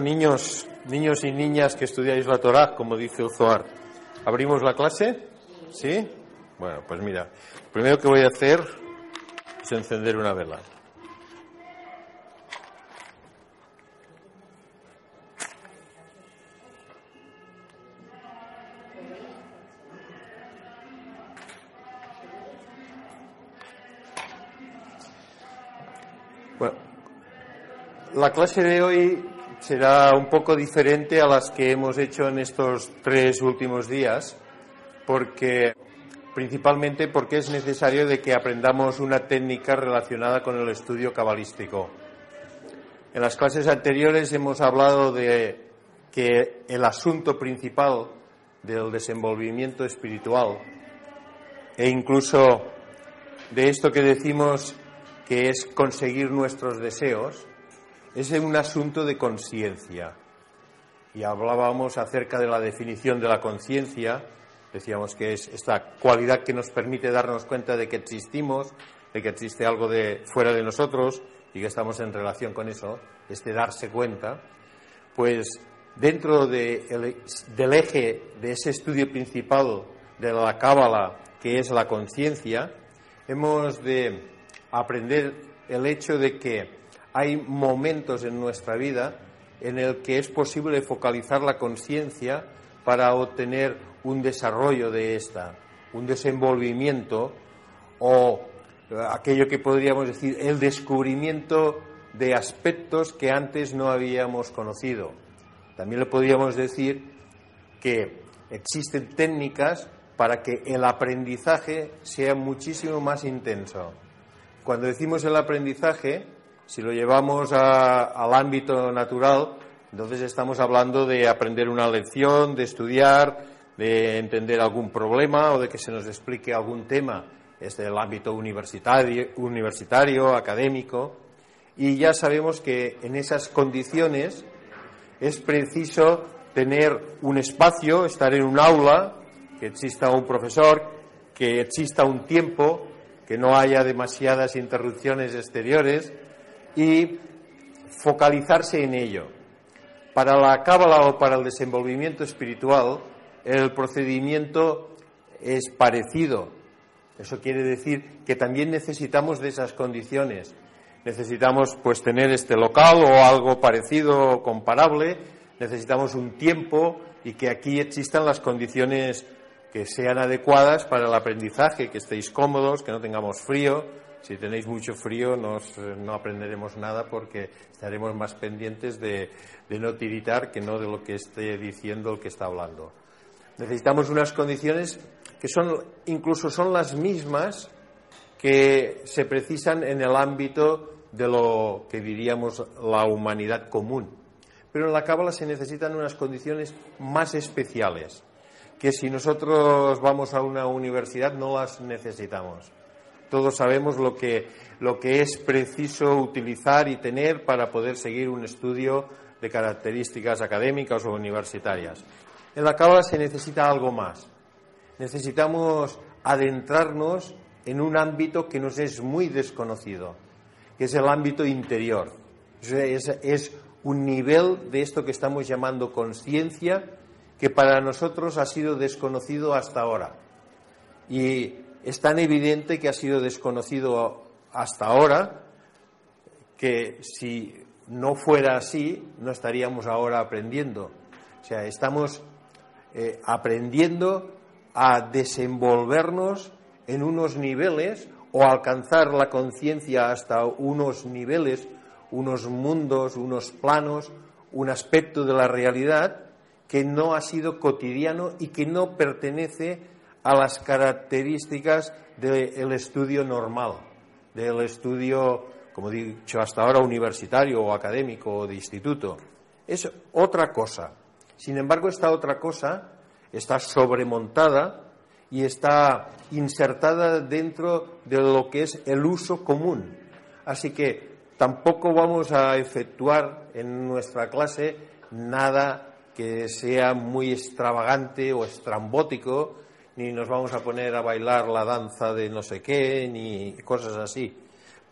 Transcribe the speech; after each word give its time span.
Niños, 0.00 0.66
niños 0.86 1.24
y 1.24 1.30
niñas 1.30 1.76
que 1.76 1.84
estudiáis 1.84 2.26
la 2.26 2.38
Torah, 2.38 2.74
como 2.74 2.96
dice 2.96 3.22
el 3.22 3.30
Zohar, 3.30 3.66
¿abrimos 4.24 4.62
la 4.62 4.74
clase? 4.74 5.28
¿Sí? 5.70 6.08
Bueno, 6.58 6.82
pues 6.88 7.02
mira, 7.02 7.28
lo 7.64 7.70
primero 7.70 7.98
que 7.98 8.08
voy 8.08 8.22
a 8.22 8.28
hacer 8.28 8.60
es 9.62 9.72
encender 9.72 10.16
una 10.16 10.32
vela. 10.32 10.58
Bueno, 26.58 26.74
la 28.14 28.32
clase 28.32 28.62
de 28.62 28.82
hoy 28.82 29.39
será 29.60 30.12
un 30.16 30.28
poco 30.28 30.56
diferente 30.56 31.20
a 31.20 31.26
las 31.26 31.50
que 31.50 31.70
hemos 31.70 31.98
hecho 31.98 32.28
en 32.28 32.38
estos 32.38 32.90
tres 33.02 33.40
últimos 33.42 33.88
días, 33.88 34.36
porque 35.06 35.74
principalmente 36.34 37.08
porque 37.08 37.38
es 37.38 37.50
necesario 37.50 38.06
de 38.06 38.20
que 38.20 38.34
aprendamos 38.34 39.00
una 39.00 39.20
técnica 39.20 39.76
relacionada 39.76 40.42
con 40.42 40.56
el 40.56 40.68
estudio 40.68 41.12
cabalístico. 41.12 41.90
En 43.12 43.22
las 43.22 43.36
clases 43.36 43.66
anteriores 43.66 44.32
hemos 44.32 44.60
hablado 44.60 45.12
de 45.12 45.68
que 46.12 46.62
el 46.68 46.84
asunto 46.84 47.38
principal 47.38 48.08
del 48.62 48.90
desenvolvimiento 48.90 49.84
espiritual 49.84 50.58
e 51.76 51.88
incluso 51.88 52.62
de 53.50 53.68
esto 53.68 53.90
que 53.90 54.02
decimos 54.02 54.76
que 55.26 55.48
es 55.48 55.66
conseguir 55.66 56.30
nuestros 56.30 56.78
deseos, 56.78 57.46
es 58.14 58.30
un 58.32 58.56
asunto 58.56 59.04
de 59.04 59.16
conciencia. 59.16 60.16
Y 61.14 61.22
hablábamos 61.22 61.98
acerca 61.98 62.38
de 62.38 62.46
la 62.46 62.60
definición 62.60 63.20
de 63.20 63.28
la 63.28 63.40
conciencia, 63.40 64.24
decíamos 64.72 65.14
que 65.14 65.32
es 65.32 65.48
esta 65.48 65.92
cualidad 66.00 66.44
que 66.44 66.52
nos 66.52 66.70
permite 66.70 67.10
darnos 67.10 67.44
cuenta 67.44 67.76
de 67.76 67.88
que 67.88 67.96
existimos, 67.96 68.72
de 69.12 69.22
que 69.22 69.28
existe 69.28 69.66
algo 69.66 69.88
de 69.88 70.22
fuera 70.32 70.52
de 70.52 70.62
nosotros 70.62 71.22
y 71.52 71.60
que 71.60 71.66
estamos 71.66 71.98
en 72.00 72.12
relación 72.12 72.52
con 72.52 72.68
eso, 72.68 72.98
este 73.28 73.52
darse 73.52 73.90
cuenta, 73.90 74.40
pues 75.16 75.60
dentro 75.96 76.46
del 76.46 77.72
eje 77.72 78.22
de 78.40 78.52
ese 78.52 78.70
estudio 78.70 79.10
principal 79.10 79.84
de 80.18 80.32
la 80.32 80.56
cábala, 80.58 81.18
que 81.40 81.58
es 81.58 81.70
la 81.70 81.88
conciencia, 81.88 82.72
hemos 83.26 83.82
de 83.82 84.30
aprender 84.70 85.34
el 85.68 85.86
hecho 85.86 86.18
de 86.18 86.38
que 86.38 86.79
hay 87.12 87.36
momentos 87.36 88.24
en 88.24 88.40
nuestra 88.40 88.76
vida 88.76 89.18
en 89.60 89.78
el 89.78 89.98
que 89.98 90.18
es 90.18 90.28
posible 90.28 90.82
focalizar 90.82 91.42
la 91.42 91.58
conciencia 91.58 92.44
para 92.84 93.14
obtener 93.14 93.76
un 94.04 94.22
desarrollo 94.22 94.90
de 94.90 95.16
esta, 95.16 95.56
un 95.92 96.06
desenvolvimiento 96.06 97.32
o 97.98 98.40
eh, 98.90 98.94
aquello 99.10 99.48
que 99.48 99.58
podríamos 99.58 100.08
decir 100.08 100.36
el 100.40 100.58
descubrimiento 100.58 101.80
de 102.12 102.34
aspectos 102.34 103.12
que 103.12 103.30
antes 103.30 103.74
no 103.74 103.88
habíamos 103.88 104.50
conocido. 104.50 105.12
También 105.76 106.00
le 106.00 106.06
podríamos 106.06 106.56
decir 106.56 107.10
que 107.80 108.22
existen 108.50 109.14
técnicas 109.14 109.88
para 110.16 110.42
que 110.42 110.62
el 110.66 110.84
aprendizaje 110.84 111.92
sea 112.02 112.34
muchísimo 112.34 113.00
más 113.00 113.24
intenso. 113.24 113.92
Cuando 114.64 114.86
decimos 114.86 115.24
el 115.24 115.36
aprendizaje, 115.36 116.26
si 116.70 116.82
lo 116.82 116.92
llevamos 116.92 117.52
al 117.52 118.32
ámbito 118.32 118.92
natural, 118.92 119.56
entonces 119.90 120.20
estamos 120.20 120.60
hablando 120.60 121.04
de 121.04 121.26
aprender 121.26 121.68
una 121.68 121.90
lección, 121.90 122.54
de 122.54 122.62
estudiar, 122.62 123.44
de 123.76 124.18
entender 124.18 124.60
algún 124.60 124.90
problema 124.90 125.52
o 125.52 125.58
de 125.58 125.68
que 125.68 125.78
se 125.78 125.90
nos 125.90 126.06
explique 126.06 126.54
algún 126.54 126.86
tema. 126.86 127.24
Es 127.58 127.76
del 127.76 127.98
ámbito 127.98 128.34
universitario, 128.34 129.30
universitario, 129.38 130.28
académico. 130.36 131.16
Y 131.76 131.96
ya 131.96 132.14
sabemos 132.14 132.60
que 132.60 132.98
en 133.02 133.16
esas 133.16 133.48
condiciones 133.48 134.44
es 135.18 135.40
preciso 135.40 136.24
tener 136.54 137.16
un 137.22 137.36
espacio, 137.38 138.04
estar 138.04 138.32
en 138.32 138.44
un 138.44 138.60
aula, 138.60 139.16
que 139.58 139.66
exista 139.66 140.12
un 140.12 140.24
profesor, 140.24 140.82
que 141.34 141.62
exista 141.62 142.04
un 142.04 142.26
tiempo 142.26 142.86
que 143.26 143.36
no 143.36 143.56
haya 143.56 143.82
demasiadas 143.82 144.54
interrupciones 144.54 145.34
exteriores 145.34 146.12
y 146.76 147.18
focalizarse 148.02 148.82
en 148.82 148.94
ello. 148.94 149.28
Para 150.14 150.36
la 150.36 150.62
cábala 150.62 151.06
o 151.06 151.18
para 151.18 151.36
el 151.36 151.44
desenvolvimiento 151.44 152.24
espiritual, 152.24 153.00
el 153.44 153.72
procedimiento 153.72 154.96
es 155.40 155.70
parecido. 155.76 156.48
Eso 157.18 157.40
quiere 157.40 157.62
decir 157.62 158.22
que 158.24 158.36
también 158.36 158.70
necesitamos 158.70 159.40
de 159.40 159.48
esas 159.48 159.72
condiciones. 159.72 160.54
Necesitamos 161.04 161.76
pues 161.82 162.02
tener 162.02 162.30
este 162.30 162.56
local 162.56 163.02
o 163.04 163.24
algo 163.24 163.60
parecido 163.60 164.30
o 164.30 164.42
comparable, 164.42 165.16
necesitamos 165.58 166.14
un 166.14 166.32
tiempo 166.36 167.00
y 167.24 167.34
que 167.34 167.48
aquí 167.48 167.80
existan 167.80 168.24
las 168.24 168.40
condiciones 168.40 169.26
que 169.72 169.86
sean 169.86 170.18
adecuadas 170.18 170.84
para 170.84 171.06
el 171.06 171.14
aprendizaje, 171.14 171.90
que 171.90 171.98
estéis 171.98 172.30
cómodos, 172.30 172.82
que 172.82 172.92
no 172.92 173.00
tengamos 173.00 173.40
frío. 173.40 173.84
Si 174.22 174.36
tenéis 174.36 174.66
mucho 174.66 174.94
frío 174.94 175.36
no 175.36 176.14
aprenderemos 176.14 176.76
nada 176.76 177.08
porque 177.08 177.50
estaremos 177.72 178.14
más 178.14 178.34
pendientes 178.34 179.00
de, 179.00 179.30
de 179.68 179.78
no 179.78 179.94
tiritar 179.94 180.50
que 180.50 180.60
no 180.60 180.78
de 180.78 180.86
lo 180.86 181.02
que 181.02 181.14
esté 181.14 181.56
diciendo 181.56 182.12
el 182.12 182.20
que 182.20 182.28
está 182.28 182.46
hablando. 182.46 182.92
Necesitamos 183.58 184.10
unas 184.10 184.32
condiciones 184.32 185.00
que 185.40 185.48
son 185.48 185.84
incluso 186.06 186.50
son 186.50 186.72
las 186.72 186.94
mismas 186.94 187.70
que 188.38 189.02
se 189.04 189.24
precisan 189.24 189.84
en 189.84 190.00
el 190.00 190.16
ámbito 190.16 191.04
de 191.12 191.28
lo 191.28 191.86
que 191.90 192.00
diríamos 192.00 192.62
la 192.82 193.04
humanidad 193.04 193.68
común. 193.68 194.08
Pero 194.72 194.86
en 194.86 194.92
la 194.92 195.04
Cábala 195.04 195.32
se 195.32 195.46
necesitan 195.46 195.96
unas 195.96 196.14
condiciones 196.14 196.74
más 196.98 197.34
especiales 197.34 198.22
que 198.78 198.92
si 198.92 199.10
nosotros 199.10 200.00
vamos 200.00 200.32
a 200.32 200.40
una 200.40 200.66
universidad 200.66 201.34
no 201.34 201.56
las 201.56 201.80
necesitamos. 201.82 202.72
Todos 203.30 203.56
sabemos 203.56 203.96
lo 203.96 204.14
que, 204.16 204.48
lo 204.80 204.98
que 204.98 205.20
es 205.20 205.38
preciso 205.38 206.16
utilizar 206.16 206.88
y 206.88 206.96
tener 206.96 207.44
para 207.44 207.70
poder 207.70 207.96
seguir 207.96 208.28
un 208.28 208.44
estudio 208.44 209.08
de 209.40 209.48
características 209.48 210.42
académicas 210.42 211.04
o 211.06 211.12
universitarias. 211.12 212.04
En 212.54 212.64
la 212.64 212.74
cábala 212.74 213.02
se 213.02 213.16
necesita 213.16 213.70
algo 213.70 213.92
más. 213.92 214.28
Necesitamos 214.98 215.98
adentrarnos 216.24 217.34
en 217.64 217.80
un 217.80 217.96
ámbito 217.96 218.48
que 218.48 218.60
nos 218.60 218.78
es 218.78 219.00
muy 219.00 219.28
desconocido, 219.28 220.16
que 220.76 220.84
es 220.84 220.94
el 220.94 221.08
ámbito 221.08 221.46
interior. 221.46 222.12
Es, 222.60 223.08
es 223.22 223.56
un 223.84 224.04
nivel 224.04 224.70
de 224.70 224.82
esto 224.82 225.04
que 225.04 225.12
estamos 225.12 225.46
llamando 225.46 225.92
conciencia 225.92 226.84
que 227.38 227.48
para 227.48 227.80
nosotros 227.80 228.36
ha 228.36 228.44
sido 228.44 228.74
desconocido 228.74 229.54
hasta 229.54 229.80
ahora. 229.80 230.16
Y 231.08 231.54
es 231.84 232.00
tan 232.00 232.18
evidente 232.18 232.78
que 232.78 232.88
ha 232.88 232.92
sido 232.92 233.20
desconocido 233.20 234.24
hasta 234.52 234.86
ahora 234.86 235.42
que 236.56 236.98
si 237.02 237.54
no 237.88 238.14
fuera 238.14 238.56
así, 238.56 239.02
no 239.18 239.30
estaríamos 239.30 239.86
ahora 239.86 240.20
aprendiendo. 240.20 240.90
O 241.40 241.44
sea, 241.44 241.64
estamos 241.64 242.22
eh, 242.94 243.20
aprendiendo 243.24 244.36
a 244.74 245.00
desenvolvernos 245.00 246.52
en 246.86 247.02
unos 247.02 247.36
niveles 247.36 248.08
o 248.32 248.44
alcanzar 248.44 249.12
la 249.12 249.28
conciencia 249.28 250.10
hasta 250.10 250.44
unos 250.44 251.06
niveles, 251.06 251.66
unos 252.10 252.46
mundos, 252.46 253.16
unos 253.16 253.50
planos, 253.52 254.12
un 254.52 254.70
aspecto 254.70 255.24
de 255.24 255.32
la 255.32 255.48
realidad 255.48 256.26
que 256.68 256.84
no 256.84 257.14
ha 257.14 257.20
sido 257.20 257.58
cotidiano 257.58 258.32
y 258.38 258.48
que 258.48 258.66
no 258.66 258.96
pertenece 258.96 259.80
a 260.22 260.34
las 260.34 260.58
características 260.58 261.92
del 262.16 262.72
estudio 262.72 263.24
normal, 263.24 263.74
del 264.34 264.60
estudio, 264.60 265.46
como 265.72 265.90
he 265.90 265.94
dicho 265.94 266.40
hasta 266.40 266.62
ahora, 266.62 266.80
universitario 266.80 267.62
o 267.62 267.72
académico 267.72 268.40
o 268.40 268.46
de 268.46 268.54
instituto. 268.54 269.16
Es 269.66 269.90
otra 270.12 270.52
cosa. 270.52 270.92
Sin 271.36 271.56
embargo, 271.56 271.88
esta 271.88 272.10
otra 272.10 272.38
cosa 272.38 272.92
está 273.32 273.58
sobremontada 273.58 274.84
y 275.30 275.44
está 275.44 276.08
insertada 276.32 277.20
dentro 277.20 278.00
de 278.04 278.18
lo 278.18 278.50
que 278.50 278.62
es 278.62 278.82
el 278.86 279.04
uso 279.06 279.44
común. 279.44 279.96
Así 280.44 280.70
que 280.70 281.10
tampoco 281.36 281.94
vamos 281.94 282.32
a 282.32 282.56
efectuar 282.56 283.50
en 283.54 283.86
nuestra 283.86 284.28
clase 284.28 284.76
nada 285.10 285.94
que 286.14 286.48
sea 286.48 286.94
muy 286.94 287.32
extravagante 287.32 288.32
o 288.32 288.44
estrambótico, 288.44 289.54
ni 289.96 290.12
nos 290.12 290.28
vamos 290.28 290.52
a 290.52 290.62
poner 290.62 290.94
a 290.94 291.02
bailar 291.02 291.48
la 291.48 291.64
danza 291.64 292.12
de 292.14 292.28
no 292.30 292.42
sé 292.42 292.62
qué, 292.62 293.08
ni 293.08 293.54
cosas 293.64 293.96
así. 293.96 294.34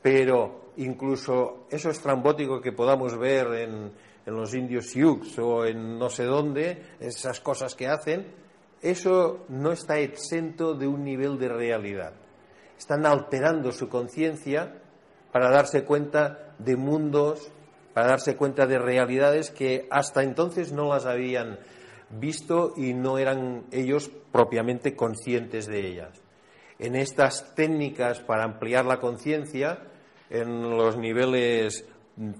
Pero 0.03 0.73
incluso 0.77 1.67
eso 1.71 1.91
estrambótico 1.91 2.61
que 2.61 2.73
podamos 2.73 3.17
ver 3.19 3.47
en, 3.55 3.93
en 4.27 4.35
los 4.35 4.55
indios 4.55 4.91
Sioux 4.91 5.39
o 5.39 5.65
en 5.65 5.99
no 5.99 6.11
sé 6.11 6.25
dónde, 6.25 6.97
esas 7.01 7.41
cosas 7.41 7.75
que 7.75 7.89
hacen, 7.89 8.27
eso 8.83 9.47
no 9.49 9.73
está 9.73 9.99
exento 9.99 10.75
de 10.75 10.87
un 10.87 11.03
nivel 11.03 11.39
de 11.39 11.49
realidad. 11.49 12.13
Están 12.77 13.07
alterando 13.07 13.73
su 13.73 13.89
conciencia 13.89 14.75
para 15.33 15.51
darse 15.51 15.85
cuenta 15.85 16.55
de 16.59 16.77
mundos, 16.77 17.51
para 17.93 18.09
darse 18.09 18.37
cuenta 18.37 18.67
de 18.67 18.79
realidades 18.79 19.51
que 19.51 19.89
hasta 19.91 20.23
entonces 20.23 20.73
no 20.73 20.89
las 20.89 21.07
habían 21.07 21.59
visto 22.11 22.75
y 22.77 22.95
no 22.95 23.19
eran 23.19 23.65
ellos 23.71 24.11
propiamente 24.33 24.97
conscientes 24.97 25.67
de 25.67 25.87
ellas. 25.87 26.23
En 26.79 26.95
estas 26.95 27.55
técnicas 27.55 28.21
para 28.21 28.45
ampliar 28.45 28.85
la 28.85 29.01
conciencia, 29.01 29.79
en 30.31 30.77
los 30.77 30.97
niveles 30.97 31.85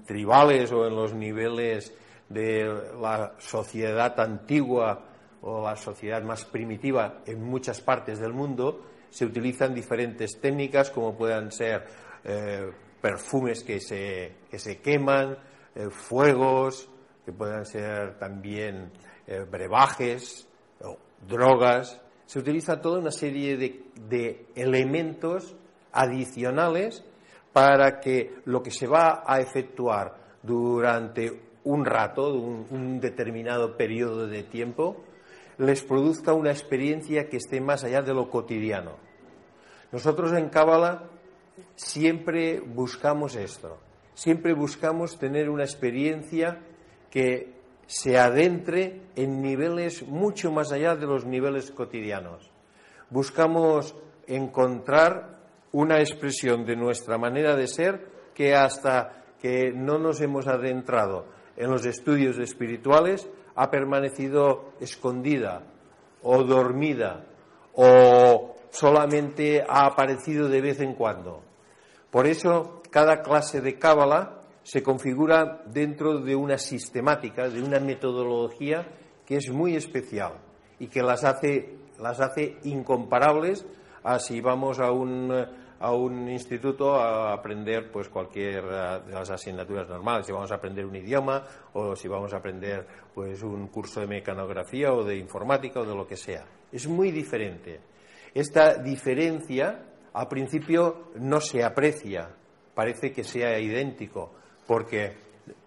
tribales 0.05 0.71
o 0.71 0.85
en 0.85 0.95
los 0.95 1.13
niveles 1.13 1.93
de 2.29 2.65
la 3.01 3.33
sociedad 3.39 4.19
antigua 4.19 5.05
o 5.41 5.63
la 5.63 5.75
sociedad 5.75 6.21
más 6.21 6.45
primitiva 6.45 7.21
en 7.25 7.43
muchas 7.43 7.81
partes 7.81 8.19
del 8.19 8.33
mundo, 8.33 8.85
se 9.09 9.25
utilizan 9.25 9.73
diferentes 9.73 10.39
técnicas 10.39 10.91
como 10.91 11.17
puedan 11.17 11.51
ser 11.51 11.85
eh, 12.23 12.71
perfumes 13.01 13.63
que 13.63 13.79
se, 13.79 14.33
que 14.49 14.59
se 14.59 14.79
queman, 14.79 15.37
eh, 15.75 15.89
fuegos, 15.89 16.89
que 17.25 17.31
puedan 17.31 17.65
ser 17.65 18.17
también 18.19 18.91
eh, 19.29 19.45
brebajes, 19.49 20.47
drogas. 21.27 22.01
Se 22.25 22.39
utiliza 22.39 22.81
toda 22.81 22.97
una 22.99 23.11
serie 23.11 23.57
de, 23.57 24.47
elementos 24.55 25.55
adicionales 25.91 27.03
para 27.53 27.99
que 27.99 28.41
lo 28.45 28.63
que 28.63 28.71
se 28.71 28.87
va 28.87 29.23
a 29.27 29.39
efectuar 29.39 30.15
durante 30.41 31.43
un 31.63 31.85
rato, 31.85 32.33
un, 32.33 32.65
un 32.71 32.99
determinado 32.99 33.77
periodo 33.77 34.25
de 34.25 34.41
tiempo, 34.41 35.03
les 35.59 35.83
produzca 35.83 36.33
una 36.33 36.49
experiencia 36.49 37.29
que 37.29 37.37
esté 37.37 37.61
más 37.61 37.83
allá 37.83 38.01
de 38.01 38.15
lo 38.15 38.31
cotidiano. 38.31 38.97
Nosotros 39.91 40.33
en 40.33 40.49
Cábala 40.49 41.03
siempre 41.75 42.61
buscamos 42.61 43.35
esto, 43.35 43.77
siempre 44.15 44.53
buscamos 44.53 45.19
tener 45.19 45.51
una 45.51 45.65
experiencia 45.65 46.63
que 47.11 47.58
se 47.89 48.19
adentre 48.19 49.01
en 49.15 49.41
niveles 49.41 50.07
mucho 50.07 50.51
más 50.51 50.71
allá 50.71 50.95
de 50.95 51.07
los 51.07 51.25
niveles 51.25 51.71
cotidianos. 51.71 52.51
Buscamos 53.09 53.95
encontrar 54.27 55.39
una 55.71 55.97
expresión 55.97 56.65
de 56.65 56.75
nuestra 56.75 57.17
manera 57.17 57.55
de 57.55 57.65
ser 57.65 58.05
que 58.35 58.53
hasta 58.53 59.23
que 59.41 59.71
no 59.73 59.97
nos 59.97 60.21
hemos 60.21 60.45
adentrado 60.45 61.25
en 61.57 61.71
los 61.71 61.83
estudios 61.87 62.37
espirituales 62.37 63.27
ha 63.55 63.71
permanecido 63.71 64.73
escondida 64.79 65.63
o 66.21 66.43
dormida 66.43 67.25
o 67.73 68.55
solamente 68.69 69.65
ha 69.67 69.87
aparecido 69.87 70.47
de 70.47 70.61
vez 70.61 70.79
en 70.79 70.93
cuando. 70.93 71.41
Por 72.11 72.27
eso, 72.27 72.83
cada 72.91 73.23
clase 73.23 73.61
de 73.61 73.79
cábala 73.79 74.38
se 74.63 74.83
configura 74.83 75.63
dentro 75.65 76.19
de 76.19 76.35
una 76.35 76.57
sistemática, 76.57 77.49
de 77.49 77.61
una 77.61 77.79
metodología 77.79 78.87
que 79.25 79.37
es 79.37 79.49
muy 79.51 79.75
especial 79.75 80.33
y 80.79 80.87
que 80.87 81.01
las 81.01 81.23
hace, 81.23 81.77
las 81.99 82.19
hace 82.19 82.57
incomparables 82.63 83.65
a 84.03 84.19
si 84.19 84.41
vamos 84.41 84.79
a 84.79 84.91
un, 84.91 85.31
a 85.79 85.93
un 85.93 86.29
instituto 86.29 86.95
a 86.95 87.33
aprender 87.33 87.91
pues 87.91 88.09
cualquier 88.09 88.63
eh, 88.63 88.99
de 89.07 89.13
las 89.13 89.29
asignaturas 89.29 89.87
normales, 89.87 90.25
si 90.25 90.31
vamos 90.31 90.51
a 90.51 90.55
aprender 90.55 90.85
un 90.85 90.95
idioma 90.95 91.45
o 91.73 91.95
si 91.95 92.07
vamos 92.07 92.33
a 92.33 92.37
aprender 92.37 92.85
pues 93.13 93.41
un 93.43 93.67
curso 93.67 93.99
de 94.01 94.07
mecanografía 94.07 94.93
o 94.93 95.03
de 95.03 95.17
informática 95.17 95.81
o 95.81 95.85
de 95.85 95.95
lo 95.95 96.07
que 96.07 96.17
sea. 96.17 96.45
Es 96.71 96.87
muy 96.87 97.11
diferente. 97.11 97.79
Esta 98.33 98.75
diferencia 98.75 99.85
al 100.13 100.27
principio 100.27 101.11
no 101.15 101.39
se 101.39 101.63
aprecia, 101.63 102.29
parece 102.73 103.11
que 103.11 103.23
sea 103.23 103.59
idéntico, 103.59 104.33
porque 104.69 105.13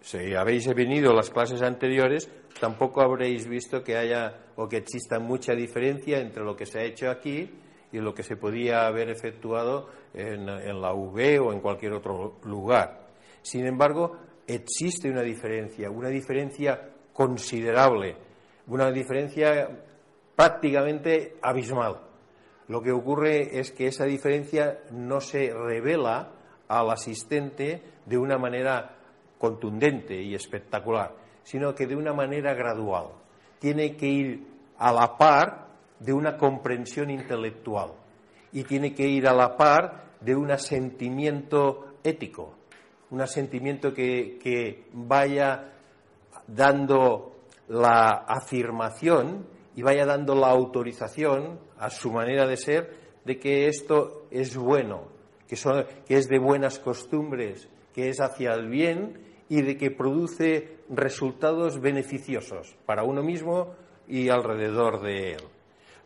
si 0.01 0.33
habéis 0.33 0.73
venido 0.77 1.13
las 1.13 1.29
clases 1.29 1.61
anteriores, 1.61 2.31
tampoco 2.61 3.03
habréis 3.03 3.49
visto 3.49 3.83
que 3.83 3.97
haya 3.97 4.53
o 4.55 4.69
que 4.69 4.77
exista 4.77 5.19
mucha 5.19 5.55
diferencia 5.55 6.21
entre 6.21 6.45
lo 6.45 6.55
que 6.55 6.67
se 6.67 6.79
ha 6.79 6.85
hecho 6.85 7.11
aquí 7.11 7.51
y 7.91 7.99
lo 7.99 8.15
que 8.15 8.23
se 8.23 8.37
podía 8.37 8.87
haber 8.87 9.11
efectuado 9.11 9.89
en, 10.15 10.47
la 10.47 10.95
UB 10.95 11.45
o 11.45 11.53
en 11.53 11.59
cualquier 11.59 11.95
otro 11.95 12.39
lugar. 12.45 13.09
Sin 13.43 13.67
embargo, 13.67 14.19
existe 14.47 15.11
una 15.11 15.23
diferencia, 15.23 15.91
una 15.91 16.09
diferencia 16.09 16.91
considerable, 17.13 18.15
una 18.69 18.93
diferencia 18.93 19.69
prácticamente 20.37 21.39
abismal. 21.43 22.03
Lo 22.69 22.81
que 22.81 22.93
ocurre 22.93 23.59
es 23.59 23.73
que 23.73 23.89
esa 23.89 24.05
diferencia 24.05 24.79
no 24.93 25.21
se 25.21 25.53
revela 25.53 26.35
al 26.79 26.91
asistente 26.91 27.83
de 28.07 28.17
una 28.17 28.39
manera 28.39 28.97
contundente 29.39 30.21
y 30.23 30.35
espectacular, 30.35 31.15
sino 31.43 31.75
que 31.75 31.87
de 31.87 31.97
una 31.97 32.13
manera 32.13 32.55
gradual. 32.55 33.09
Tiene 33.59 33.97
que 33.97 34.07
ir 34.07 34.47
a 34.79 34.93
la 34.93 35.17
par 35.17 35.69
de 35.99 36.13
una 36.13 36.37
comprensión 36.37 37.11
intelectual 37.11 37.93
y 38.53 38.65
tiene 38.65 38.95
que 38.95 39.07
ir 39.07 39.29
a 39.29 39.35
la 39.35 39.57
par 39.57 40.13
de 40.21 40.35
un 40.35 40.57
sentimiento 40.59 41.97
ético, 42.03 42.55
un 43.11 43.27
sentimiento 43.27 43.93
que, 43.93 44.39
que 44.43 44.87
vaya 44.93 45.73
dando 46.47 47.37
la 47.69 48.25
afirmación 48.27 49.47
y 49.77 49.83
vaya 49.83 50.07
dando 50.07 50.35
la 50.35 50.49
autorización 50.49 51.61
a 51.79 51.91
su 51.91 52.11
manera 52.11 52.47
de 52.47 52.57
ser 52.57 53.03
de 53.25 53.39
que 53.39 53.67
esto 53.67 54.27
es 54.31 54.57
bueno, 54.57 55.12
que, 56.07 56.17
es 56.17 56.29
de 56.29 56.39
buenas 56.39 56.79
costumbres, 56.79 57.69
que 57.95 58.09
es 58.09 58.21
hacia 58.21 58.55
el 58.55 58.69
bien 58.69 59.19
y 59.49 59.61
de 59.61 59.77
que 59.77 59.91
produce 59.91 60.79
resultados 60.89 61.81
beneficiosos 61.81 62.75
para 62.87 63.03
uno 63.03 63.23
mismo 63.23 63.75
y 64.09 64.31
alrededor 64.31 65.03
de 65.03 65.33
él. 65.33 65.43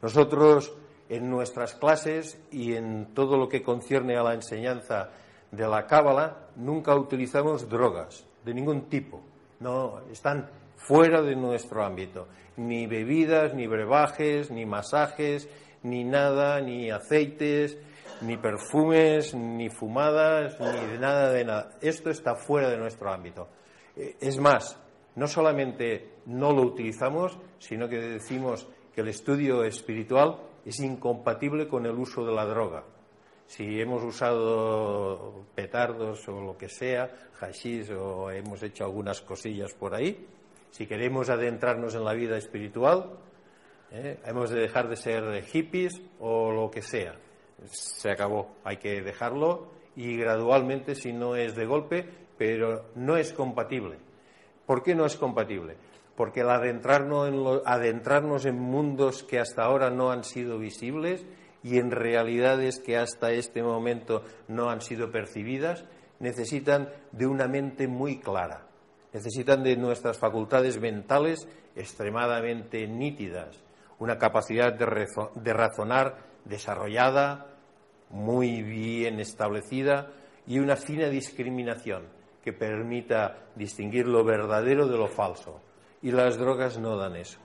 Nosotros 0.02 0.74
en 1.08 1.30
nuestras 1.30 1.74
clases 1.74 2.40
y 2.50 2.74
en 2.74 3.14
todo 3.14 3.36
lo 3.36 3.48
que 3.48 3.62
concierne 3.62 4.16
a 4.16 4.24
la 4.24 4.34
enseñanza 4.34 5.10
de 5.52 5.68
la 5.68 5.86
cábala 5.86 6.48
nunca 6.56 6.96
utilizamos 6.96 7.68
drogas 7.68 8.26
de 8.44 8.52
ningún 8.52 8.88
tipo. 8.88 9.20
No 9.60 10.00
están 10.10 10.50
fuera 10.76 11.22
de 11.22 11.36
nuestro 11.36 11.84
ámbito. 11.84 12.26
Ni 12.56 12.86
bebidas, 12.86 13.54
ni 13.54 13.68
brebajes, 13.68 14.50
ni 14.50 14.66
masajes, 14.66 15.48
ni 15.84 16.02
nada, 16.02 16.60
ni 16.60 16.90
aceites, 16.90 17.78
ni 18.22 18.36
perfumes, 18.36 19.34
ni 19.34 19.68
fumadas, 19.68 20.58
ni 20.60 20.86
de 20.86 20.98
nada 20.98 21.30
de 21.30 21.44
nada. 21.44 21.70
Esto 21.80 22.10
está 22.10 22.34
fuera 22.34 22.70
de 22.70 22.76
nuestro 22.76 23.12
ámbito. 23.12 23.48
Eh, 23.96 24.16
es 24.20 24.38
más, 24.38 24.80
no 25.14 25.26
solamente 25.26 26.20
no 26.26 26.52
lo 26.52 26.62
utilizamos, 26.62 27.38
sino 27.58 27.88
que 27.88 27.98
decimos 27.98 28.68
que 28.94 29.02
el 29.02 29.08
estudio 29.08 29.64
espiritual 29.64 30.38
es 30.64 30.80
incompatible 30.80 31.68
con 31.68 31.86
el 31.86 31.92
uso 31.92 32.24
de 32.24 32.32
la 32.32 32.46
droga. 32.46 32.84
Si 33.46 33.80
hemos 33.80 34.02
usado 34.02 35.44
petardos 35.54 36.26
o 36.28 36.40
lo 36.40 36.56
que 36.56 36.68
sea, 36.68 37.08
hashish 37.34 37.92
o 37.92 38.30
hemos 38.30 38.62
hecho 38.62 38.84
algunas 38.84 39.20
cosillas 39.20 39.72
por 39.74 39.94
ahí, 39.94 40.26
si 40.70 40.86
queremos 40.86 41.30
adentrarnos 41.30 41.94
en 41.94 42.04
la 42.04 42.12
vida 42.12 42.36
espiritual, 42.36 43.18
eh, 43.92 44.18
hemos 44.24 44.50
de 44.50 44.60
dejar 44.60 44.88
de 44.88 44.96
ser 44.96 45.44
hippies 45.44 46.02
o 46.18 46.50
lo 46.50 46.70
que 46.70 46.82
sea 46.82 47.14
se 47.64 48.10
acabó, 48.10 48.56
hay 48.64 48.76
que 48.76 49.02
dejarlo 49.02 49.68
y 49.94 50.16
gradualmente, 50.16 50.94
si 50.94 51.12
no 51.12 51.36
es 51.36 51.54
de 51.54 51.66
golpe, 51.66 52.08
pero 52.36 52.90
no 52.94 53.16
es 53.16 53.32
compatible. 53.32 53.98
¿Por 54.66 54.82
qué 54.82 54.94
no 54.94 55.06
es 55.06 55.16
compatible? 55.16 55.76
Porque 56.16 56.40
el 56.40 56.50
adentrarnos 56.50 57.28
en, 57.28 57.62
adentrarnos 57.64 58.44
en 58.46 58.58
mundos 58.58 59.22
que 59.22 59.38
hasta 59.38 59.64
ahora 59.64 59.90
no 59.90 60.10
han 60.10 60.24
sido 60.24 60.58
visibles 60.58 61.24
y 61.62 61.78
en 61.78 61.90
realidades 61.90 62.80
que 62.80 62.96
hasta 62.96 63.32
este 63.32 63.62
momento 63.62 64.22
no 64.48 64.70
han 64.70 64.80
sido 64.80 65.10
percibidas, 65.10 65.84
necesitan 66.20 66.90
de 67.12 67.26
una 67.26 67.48
mente 67.48 67.88
muy 67.88 68.20
clara, 68.20 68.66
necesitan 69.12 69.62
de 69.62 69.76
nuestras 69.76 70.18
facultades 70.18 70.80
mentales 70.80 71.48
extremadamente 71.74 72.86
nítidas, 72.86 73.62
una 73.98 74.18
capacidad 74.18 74.72
de 74.72 75.52
razonar 75.52 76.18
desarrollada, 76.48 77.46
muy 78.10 78.62
bien 78.62 79.20
establecida 79.20 80.12
y 80.46 80.58
una 80.58 80.76
fina 80.76 81.08
discriminación 81.08 82.04
que 82.42 82.52
permita 82.52 83.48
distinguir 83.56 84.06
lo 84.06 84.24
verdadero 84.24 84.86
de 84.86 84.96
lo 84.96 85.08
falso. 85.08 85.60
Y 86.02 86.12
las 86.12 86.38
drogas 86.38 86.78
no 86.78 86.96
dan 86.96 87.16
eso. 87.16 87.40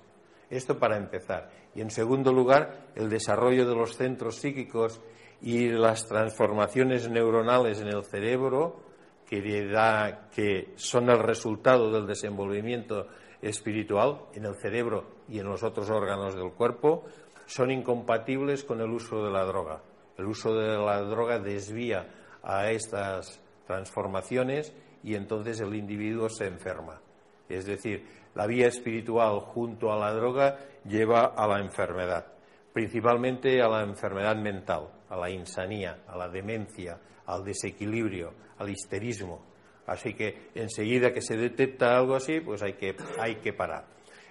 Esto 0.49 0.77
para 0.77 0.97
empezar. 0.97 1.49
Y 1.73 1.81
en 1.81 1.89
segundo 1.89 2.31
lugar, 2.31 2.89
el 2.95 3.09
desarrollo 3.09 3.67
de 3.67 3.75
los 3.75 3.95
centros 3.95 4.35
psíquicos 4.35 5.01
y 5.41 5.69
las 5.69 6.07
transformaciones 6.07 7.09
neuronales 7.09 7.81
en 7.81 7.87
el 7.87 8.03
cerebro 8.03 8.81
que, 9.27 9.65
da, 9.65 10.29
que 10.29 10.73
son 10.75 11.09
el 11.09 11.19
resultado 11.19 11.91
del 11.91 12.05
desenvolvimiento 12.05 13.07
espiritual 13.41 14.25
en 14.33 14.45
el 14.45 14.55
cerebro 14.55 15.05
y 15.29 15.39
en 15.39 15.45
los 15.45 15.63
otros 15.63 15.89
órganos 15.89 16.35
del 16.35 16.51
cuerpo, 16.51 17.05
son 17.51 17.69
incompatibles 17.69 18.63
con 18.63 18.79
el 18.79 18.89
uso 18.89 19.25
de 19.25 19.29
la 19.29 19.43
droga. 19.43 19.81
El 20.17 20.25
uso 20.25 20.55
de 20.55 20.77
la 20.77 21.01
droga 21.01 21.37
desvía 21.37 22.07
a 22.41 22.71
estas 22.71 23.41
transformaciones 23.67 24.73
y 25.03 25.15
entonces 25.15 25.59
el 25.59 25.75
individuo 25.75 26.29
se 26.29 26.47
enferma. 26.47 27.01
Es 27.49 27.65
decir, 27.65 28.07
la 28.35 28.47
vía 28.47 28.67
espiritual 28.67 29.41
junto 29.41 29.91
a 29.91 29.97
la 29.97 30.13
droga 30.13 30.59
lleva 30.85 31.25
a 31.25 31.45
la 31.45 31.59
enfermedad, 31.59 32.25
principalmente 32.71 33.61
a 33.61 33.67
la 33.67 33.83
enfermedad 33.83 34.37
mental, 34.37 34.87
a 35.09 35.17
la 35.17 35.29
insanía, 35.29 36.03
a 36.07 36.15
la 36.15 36.29
demencia, 36.29 36.97
al 37.25 37.43
desequilibrio, 37.43 38.33
al 38.59 38.69
histerismo. 38.69 39.45
Así 39.87 40.13
que 40.13 40.51
enseguida 40.55 41.11
que 41.11 41.21
se 41.21 41.35
detecta 41.35 41.97
algo 41.97 42.15
así, 42.15 42.39
pues 42.39 42.63
hay 42.63 42.75
que, 42.75 42.95
hay 43.19 43.35
que 43.41 43.51
parar. 43.51 43.83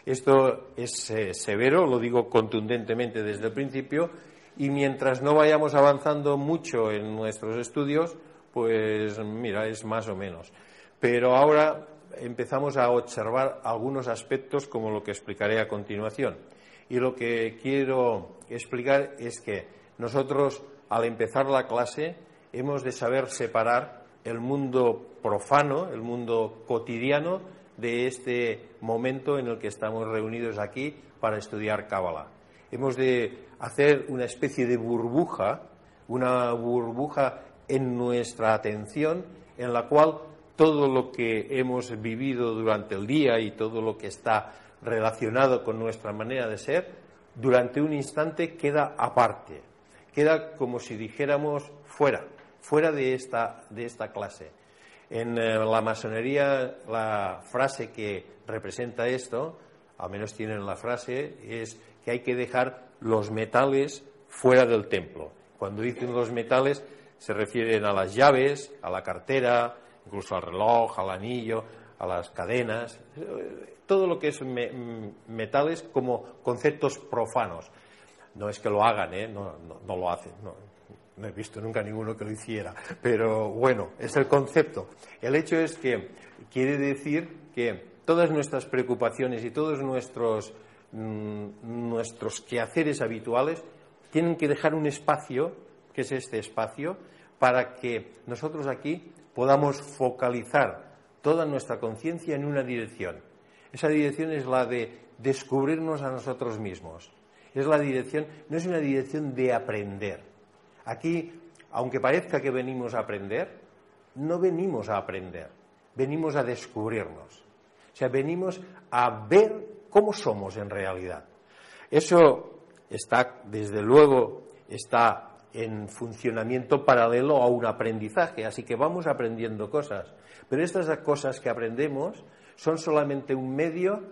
Esto 0.06 0.68
es 0.76 1.10
eh, 1.10 1.34
severo, 1.34 1.86
lo 1.86 1.98
digo 1.98 2.28
contundentemente 2.28 3.22
desde 3.22 3.46
el 3.46 3.52
principio, 3.52 4.10
y 4.56 4.70
mientras 4.70 5.22
no 5.22 5.34
vayamos 5.34 5.74
avanzando 5.74 6.36
mucho 6.36 6.90
en 6.90 7.14
nuestros 7.14 7.56
estudios, 7.56 8.16
pues 8.52 9.18
mira, 9.18 9.66
es 9.66 9.84
más 9.84 10.08
o 10.08 10.16
menos. 10.16 10.52
Pero 10.98 11.36
ahora 11.36 11.86
empezamos 12.18 12.76
a 12.76 12.90
observar 12.90 13.60
algunos 13.64 14.08
aspectos 14.08 14.66
como 14.66 14.90
lo 14.90 15.02
que 15.02 15.12
explicaré 15.12 15.60
a 15.60 15.68
continuación. 15.68 16.36
Y 16.88 16.98
lo 16.98 17.14
que 17.14 17.58
quiero 17.62 18.38
explicar 18.48 19.14
es 19.18 19.40
que 19.40 19.68
nosotros, 19.98 20.62
al 20.88 21.04
empezar 21.04 21.46
la 21.46 21.66
clase, 21.66 22.16
hemos 22.52 22.82
de 22.82 22.92
saber 22.92 23.28
separar 23.28 24.04
el 24.24 24.40
mundo 24.40 25.06
profano, 25.22 25.90
el 25.92 26.02
mundo 26.02 26.64
cotidiano, 26.66 27.40
de 27.76 28.06
este 28.06 28.70
momento 28.80 29.38
en 29.38 29.48
el 29.48 29.58
que 29.58 29.68
estamos 29.68 30.06
reunidos 30.08 30.58
aquí 30.58 30.94
para 31.20 31.38
estudiar 31.38 31.86
Cábala. 31.88 32.28
Hemos 32.70 32.96
de 32.96 33.46
hacer 33.58 34.06
una 34.08 34.24
especie 34.24 34.66
de 34.66 34.76
burbuja, 34.76 35.62
una 36.08 36.52
burbuja 36.52 37.42
en 37.68 37.96
nuestra 37.96 38.54
atención, 38.54 39.24
en 39.58 39.72
la 39.72 39.88
cual 39.88 40.18
todo 40.56 40.88
lo 40.88 41.10
que 41.10 41.58
hemos 41.58 42.00
vivido 42.00 42.54
durante 42.54 42.94
el 42.94 43.06
día 43.06 43.38
y 43.40 43.52
todo 43.52 43.80
lo 43.80 43.96
que 43.96 44.08
está 44.08 44.52
relacionado 44.82 45.64
con 45.64 45.78
nuestra 45.78 46.12
manera 46.12 46.48
de 46.48 46.58
ser, 46.58 46.90
durante 47.34 47.80
un 47.80 47.92
instante 47.92 48.56
queda 48.56 48.94
aparte, 48.98 49.62
queda 50.12 50.52
como 50.54 50.78
si 50.78 50.96
dijéramos 50.96 51.70
fuera, 51.84 52.24
fuera 52.60 52.92
de 52.92 53.14
esta, 53.14 53.62
de 53.70 53.84
esta 53.84 54.12
clase. 54.12 54.50
En 55.10 55.36
eh, 55.36 55.58
la 55.58 55.82
masonería 55.82 56.78
la 56.88 57.40
frase 57.42 57.90
que 57.90 58.24
representa 58.46 59.08
esto, 59.08 59.58
al 59.98 60.08
menos 60.08 60.34
tienen 60.34 60.64
la 60.64 60.76
frase, 60.76 61.36
es 61.42 61.80
que 62.04 62.12
hay 62.12 62.20
que 62.20 62.36
dejar 62.36 62.86
los 63.00 63.30
metales 63.30 64.06
fuera 64.28 64.64
del 64.64 64.88
templo. 64.88 65.32
Cuando 65.58 65.82
dicen 65.82 66.12
los 66.14 66.30
metales 66.30 66.84
se 67.18 67.34
refieren 67.34 67.84
a 67.84 67.92
las 67.92 68.14
llaves, 68.14 68.72
a 68.82 68.90
la 68.90 69.02
cartera, 69.02 69.76
incluso 70.06 70.36
al 70.36 70.42
reloj, 70.42 70.98
al 70.98 71.10
anillo, 71.10 71.64
a 71.98 72.06
las 72.06 72.30
cadenas, 72.30 72.98
todo 73.86 74.06
lo 74.06 74.18
que 74.18 74.28
es 74.28 74.40
metales 75.26 75.82
como 75.92 76.40
conceptos 76.42 76.98
profanos. 76.98 77.70
No 78.36 78.48
es 78.48 78.58
que 78.58 78.70
lo 78.70 78.82
hagan, 78.82 79.12
¿eh? 79.12 79.28
no, 79.28 79.56
lo 79.86 80.10
hacen, 80.10 80.32
no, 81.20 81.28
he 81.28 81.32
visto 81.32 81.60
nunca 81.60 81.82
ninguno 81.82 82.16
que 82.16 82.24
lo 82.24 82.32
hiciera, 82.32 82.74
pero 83.02 83.50
bueno, 83.50 83.90
es 83.98 84.16
el 84.16 84.26
concepto. 84.26 84.88
El 85.20 85.36
hecho 85.36 85.56
es 85.56 85.76
que 85.76 86.10
quiere 86.50 86.78
decir 86.78 87.50
que 87.54 87.90
todas 88.04 88.30
nuestras 88.30 88.66
preocupaciones 88.66 89.44
y 89.44 89.50
todos 89.50 89.82
nuestros, 89.82 90.52
mm, 90.92 91.46
nuestros 91.62 92.40
quehaceres 92.40 93.00
habituales 93.00 93.62
tienen 94.10 94.36
que 94.36 94.48
dejar 94.48 94.74
un 94.74 94.86
espacio, 94.86 95.54
que 95.92 96.02
es 96.02 96.12
este 96.12 96.38
espacio, 96.38 96.96
para 97.38 97.74
que 97.74 98.12
nosotros 98.26 98.66
aquí 98.66 99.12
podamos 99.34 99.80
focalizar 99.80 100.90
toda 101.22 101.44
nuestra 101.46 101.78
conciencia 101.78 102.34
en 102.34 102.44
una 102.44 102.62
dirección. 102.62 103.20
Esa 103.72 103.88
dirección 103.88 104.32
es 104.32 104.46
la 104.46 104.66
de 104.66 104.98
descubrirnos 105.18 106.02
a 106.02 106.10
nosotros 106.10 106.58
mismos. 106.58 107.12
Es 107.54 107.66
la 107.66 107.78
dirección, 107.78 108.26
no 108.48 108.56
es 108.56 108.66
una 108.66 108.78
dirección 108.78 109.34
de 109.34 109.52
aprender. 109.52 110.29
Aquí, 110.90 111.32
aunque 111.70 112.00
parezca 112.00 112.40
que 112.40 112.50
venimos 112.50 112.94
a 112.94 113.00
aprender, 113.00 113.60
no 114.16 114.40
venimos 114.40 114.88
a 114.88 114.96
aprender, 114.96 115.48
venimos 115.94 116.34
a 116.34 116.42
descubrirnos. 116.42 117.44
O 117.92 117.94
sea, 117.96 118.08
venimos 118.08 118.60
a 118.90 119.24
ver 119.28 119.84
cómo 119.88 120.12
somos 120.12 120.56
en 120.56 120.68
realidad. 120.68 121.24
Eso 121.88 122.64
está, 122.90 123.42
desde 123.44 123.82
luego, 123.82 124.42
está 124.68 125.36
en 125.52 125.88
funcionamiento 125.88 126.84
paralelo 126.84 127.40
a 127.40 127.46
un 127.46 127.66
aprendizaje, 127.66 128.44
así 128.44 128.64
que 128.64 128.74
vamos 128.74 129.06
aprendiendo 129.06 129.70
cosas. 129.70 130.12
Pero 130.48 130.64
estas 130.64 130.88
cosas 130.98 131.38
que 131.38 131.50
aprendemos 131.50 132.24
son 132.56 132.78
solamente 132.78 133.32
un 133.32 133.54
medio 133.54 134.08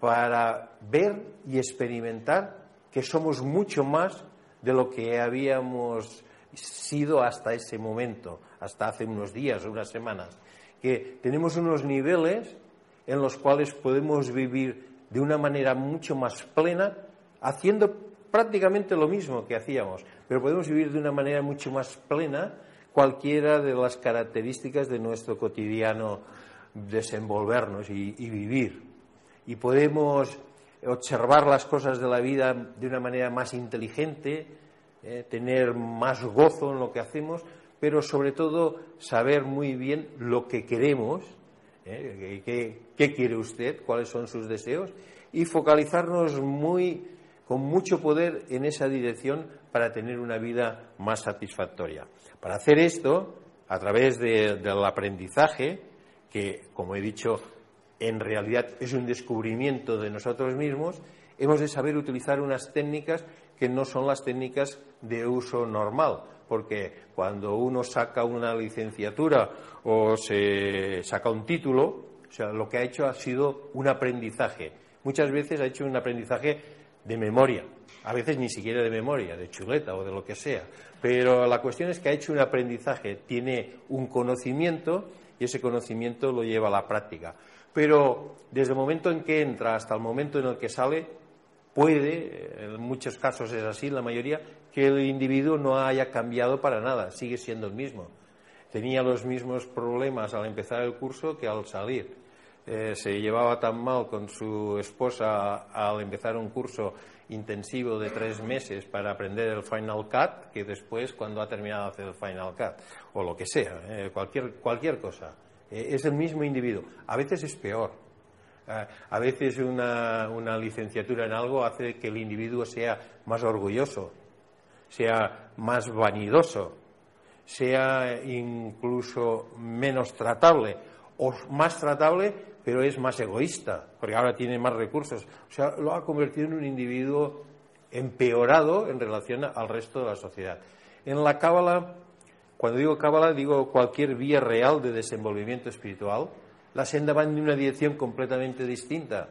para 0.00 0.78
ver 0.80 1.22
y 1.46 1.58
experimentar 1.58 2.56
que 2.90 3.02
somos 3.02 3.42
mucho 3.42 3.84
más 3.84 4.24
de 4.62 4.72
lo 4.72 4.88
que 4.88 5.20
habíamos 5.20 6.24
sido 6.54 7.22
hasta 7.22 7.54
ese 7.54 7.78
momento, 7.78 8.40
hasta 8.60 8.88
hace 8.88 9.04
unos 9.04 9.32
días 9.32 9.64
o 9.64 9.70
unas 9.70 9.90
semanas, 9.90 10.38
que 10.80 11.18
tenemos 11.22 11.56
unos 11.56 11.84
niveles 11.84 12.56
en 13.06 13.20
los 13.20 13.36
cuales 13.36 13.74
podemos 13.74 14.30
vivir 14.30 14.88
de 15.10 15.20
una 15.20 15.36
manera 15.36 15.74
mucho 15.74 16.16
más 16.16 16.42
plena, 16.42 16.96
haciendo 17.40 17.94
prácticamente 18.30 18.96
lo 18.96 19.08
mismo 19.08 19.46
que 19.46 19.56
hacíamos, 19.56 20.04
pero 20.26 20.40
podemos 20.40 20.68
vivir 20.68 20.90
de 20.90 20.98
una 20.98 21.12
manera 21.12 21.42
mucho 21.42 21.70
más 21.70 21.96
plena 22.08 22.54
cualquiera 22.92 23.60
de 23.60 23.74
las 23.74 23.96
características 23.96 24.88
de 24.88 24.98
nuestro 24.98 25.38
cotidiano 25.38 26.20
desenvolvernos 26.74 27.90
y, 27.90 28.12
vivir. 28.12 28.82
Y 29.46 29.56
podemos 29.56 30.38
observar 30.86 31.46
las 31.46 31.66
cosas 31.66 32.00
de 32.00 32.08
la 32.08 32.20
vida 32.20 32.54
de 32.54 32.86
una 32.86 33.00
manera 33.00 33.30
más 33.30 33.54
inteligente, 33.54 34.46
eh, 35.02 35.24
tener 35.28 35.74
más 35.74 36.24
gozo 36.24 36.72
en 36.72 36.80
lo 36.80 36.92
que 36.92 37.00
hacemos, 37.00 37.42
pero 37.80 38.02
sobre 38.02 38.32
todo 38.32 38.76
saber 38.98 39.44
muy 39.44 39.74
bien 39.74 40.08
lo 40.18 40.46
que 40.46 40.64
queremos, 40.64 41.24
eh, 41.84 42.42
qué 42.96 43.14
quiere 43.14 43.36
usted, 43.36 43.82
cuáles 43.84 44.08
son 44.08 44.26
sus 44.26 44.48
deseos, 44.48 44.92
y 45.32 45.44
focalizarnos 45.44 46.40
muy 46.40 47.08
con 47.46 47.60
mucho 47.60 48.00
poder 48.00 48.44
en 48.48 48.64
esa 48.64 48.88
dirección 48.88 49.46
para 49.72 49.92
tener 49.92 50.18
una 50.18 50.38
vida 50.38 50.92
más 50.98 51.20
satisfactoria. 51.20 52.06
Para 52.40 52.56
hacer 52.56 52.78
esto, 52.78 53.34
a 53.68 53.78
través 53.78 54.18
del 54.18 54.84
aprendizaje, 54.84 55.80
que, 56.30 56.62
como 56.72 56.94
he 56.94 57.00
dicho, 57.00 57.40
en 58.02 58.18
realidad 58.18 58.66
es 58.80 58.92
un 58.94 59.06
descubrimiento 59.06 59.96
de 59.96 60.10
nosotros 60.10 60.56
mismos, 60.56 61.00
hemos 61.38 61.60
de 61.60 61.68
saber 61.68 61.96
utilizar 61.96 62.40
unas 62.40 62.72
técnicas 62.72 63.24
que 63.56 63.68
no 63.68 63.84
son 63.84 64.08
las 64.08 64.24
técnicas 64.24 64.80
de 65.02 65.24
uso 65.24 65.66
normal, 65.66 66.24
porque 66.48 66.92
cuando 67.14 67.54
uno 67.54 67.84
saca 67.84 68.24
una 68.24 68.56
licenciatura 68.56 69.50
o 69.84 70.16
se 70.16 71.02
saca 71.04 71.30
un 71.30 71.46
título, 71.46 71.84
o 72.28 72.32
sea, 72.32 72.48
lo 72.48 72.68
que 72.68 72.78
ha 72.78 72.82
hecho 72.82 73.06
ha 73.06 73.14
sido 73.14 73.70
un 73.74 73.86
aprendizaje. 73.86 74.72
Muchas 75.04 75.30
veces 75.30 75.60
ha 75.60 75.66
hecho 75.66 75.84
un 75.84 75.94
aprendizaje 75.94 76.60
de 77.04 77.16
memoria, 77.16 77.64
a 78.02 78.12
veces 78.12 78.36
ni 78.36 78.48
siquiera 78.48 78.82
de 78.82 78.90
memoria, 78.90 79.36
de 79.36 79.48
chuleta 79.48 79.94
o 79.94 80.04
de 80.04 80.10
lo 80.10 80.24
que 80.24 80.34
sea. 80.34 80.64
Pero 81.00 81.46
la 81.46 81.60
cuestión 81.60 81.90
es 81.90 82.00
que 82.00 82.08
ha 82.08 82.12
hecho 82.12 82.32
un 82.32 82.40
aprendizaje, 82.40 83.20
tiene 83.26 83.76
un 83.90 84.08
conocimiento 84.08 85.08
y 85.38 85.44
ese 85.44 85.60
conocimiento 85.60 86.32
lo 86.32 86.42
lleva 86.42 86.66
a 86.66 86.70
la 86.72 86.86
práctica. 86.88 87.34
Pero 87.72 88.36
desde 88.50 88.72
el 88.72 88.78
momento 88.78 89.10
en 89.10 89.22
que 89.22 89.40
entra 89.40 89.74
hasta 89.74 89.94
el 89.94 90.00
momento 90.00 90.38
en 90.38 90.46
el 90.46 90.58
que 90.58 90.68
sale, 90.68 91.06
puede, 91.74 92.64
en 92.64 92.80
muchos 92.80 93.18
casos 93.18 93.52
es 93.52 93.64
así, 93.64 93.90
la 93.90 94.02
mayoría, 94.02 94.40
que 94.72 94.86
el 94.86 95.00
individuo 95.00 95.56
no 95.56 95.78
haya 95.78 96.10
cambiado 96.10 96.60
para 96.60 96.80
nada, 96.80 97.10
sigue 97.10 97.36
siendo 97.36 97.66
el 97.66 97.74
mismo. 97.74 98.08
Tenía 98.70 99.02
los 99.02 99.24
mismos 99.24 99.66
problemas 99.66 100.32
al 100.34 100.46
empezar 100.46 100.82
el 100.82 100.94
curso 100.94 101.36
que 101.36 101.46
al 101.46 101.66
salir 101.66 102.22
eh, 102.64 102.94
se 102.94 103.20
llevaba 103.20 103.58
tan 103.58 103.82
mal 103.82 104.06
con 104.06 104.28
su 104.28 104.78
esposa 104.78 105.66
al 105.72 106.00
empezar 106.00 106.36
un 106.36 106.50
curso 106.50 106.94
intensivo 107.30 107.98
de 107.98 108.10
tres 108.10 108.40
meses 108.40 108.84
para 108.86 109.10
aprender 109.10 109.48
el 109.48 109.62
Final 109.62 110.08
Cut 110.08 110.52
que 110.52 110.64
después 110.64 111.12
cuando 111.12 111.42
ha 111.42 111.48
terminado 111.48 111.88
hacer 111.88 112.06
el 112.06 112.14
Final 112.14 112.54
Cut 112.54 112.80
o 113.14 113.22
lo 113.22 113.34
que 113.34 113.46
sea, 113.46 113.82
eh, 113.88 114.10
cualquier, 114.12 114.54
cualquier 114.54 115.00
cosa. 115.00 115.34
Eh, 115.72 115.94
es 115.94 116.04
el 116.04 116.12
mismo 116.12 116.44
individuo. 116.44 116.84
A 117.06 117.16
veces 117.16 117.42
es 117.42 117.56
peor. 117.56 117.90
a 119.10 119.18
veces 119.18 119.58
una, 119.58 120.28
una 120.28 120.56
licenciatura 120.56 121.26
en 121.26 121.32
algo 121.32 121.64
hace 121.64 121.94
que 121.98 122.08
el 122.08 122.16
individuo 122.16 122.64
sea 122.64 122.98
más 123.26 123.42
orgulloso, 123.42 124.12
sea 124.88 125.50
más 125.56 125.90
vanidoso, 125.90 126.76
sea 127.44 128.22
incluso 128.22 129.50
menos 129.58 130.14
tratable 130.14 130.76
o 131.18 131.34
más 131.50 131.78
tratable, 131.80 132.32
pero 132.64 132.82
es 132.82 132.98
más 132.98 133.18
egoísta, 133.18 133.84
porque 133.98 134.14
ahora 134.14 134.34
tiene 134.34 134.58
más 134.58 134.74
recursos. 134.74 135.26
O 135.48 135.52
sea, 135.52 135.76
lo 135.78 135.92
ha 135.92 136.04
convertido 136.04 136.46
en 136.46 136.54
un 136.54 136.64
individuo 136.64 137.42
empeorado 137.90 138.88
en 138.88 138.98
relación 138.98 139.44
al 139.44 139.68
resto 139.68 140.00
de 140.00 140.06
la 140.06 140.16
sociedad. 140.16 140.58
En 141.04 141.22
la 141.22 141.38
Cábala, 141.38 141.96
cuando 142.62 142.78
digo 142.78 142.96
Cábala, 142.96 143.32
digo 143.32 143.72
cualquier 143.72 144.14
vía 144.14 144.38
real 144.38 144.80
de 144.80 144.92
desenvolvimiento 144.92 145.68
espiritual. 145.68 146.30
La 146.74 146.84
senda 146.84 147.12
va 147.12 147.24
en 147.24 147.40
una 147.40 147.56
dirección 147.56 147.96
completamente 147.96 148.64
distinta. 148.66 149.30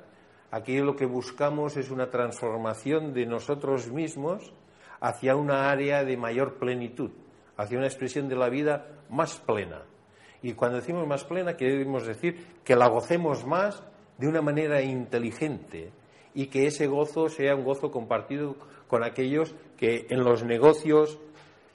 Aquí 0.52 0.78
lo 0.80 0.98
que 0.98 1.06
buscamos 1.06 1.78
es 1.78 1.92
una 1.92 2.10
transformación 2.10 3.14
de 3.14 3.26
nosotros 3.26 3.90
mismos 3.90 4.52
hacia 5.00 5.38
una 5.38 5.72
área 5.72 6.04
de 6.04 6.18
mayor 6.18 6.56
plenitud, 6.56 7.12
hacia 7.56 7.78
una 7.78 7.88
expresión 7.88 8.28
de 8.28 8.36
la 8.36 8.50
vida 8.50 8.86
más 9.10 9.38
plena. 9.38 9.84
Y 10.42 10.52
cuando 10.52 10.80
decimos 10.80 11.08
más 11.08 11.24
plena, 11.24 11.56
queremos 11.56 12.06
decir 12.06 12.46
que 12.66 12.76
la 12.76 12.90
gocemos 12.90 13.46
más 13.48 13.82
de 14.18 14.28
una 14.28 14.42
manera 14.42 14.82
inteligente 14.82 15.94
y 16.34 16.48
que 16.48 16.68
ese 16.68 16.86
gozo 16.88 17.30
sea 17.30 17.56
un 17.56 17.64
gozo 17.64 17.92
compartido 17.92 18.58
con 18.90 19.06
aquellos 19.06 19.56
que 19.78 20.08
en 20.10 20.22
los 20.26 20.44
negocios, 20.44 21.18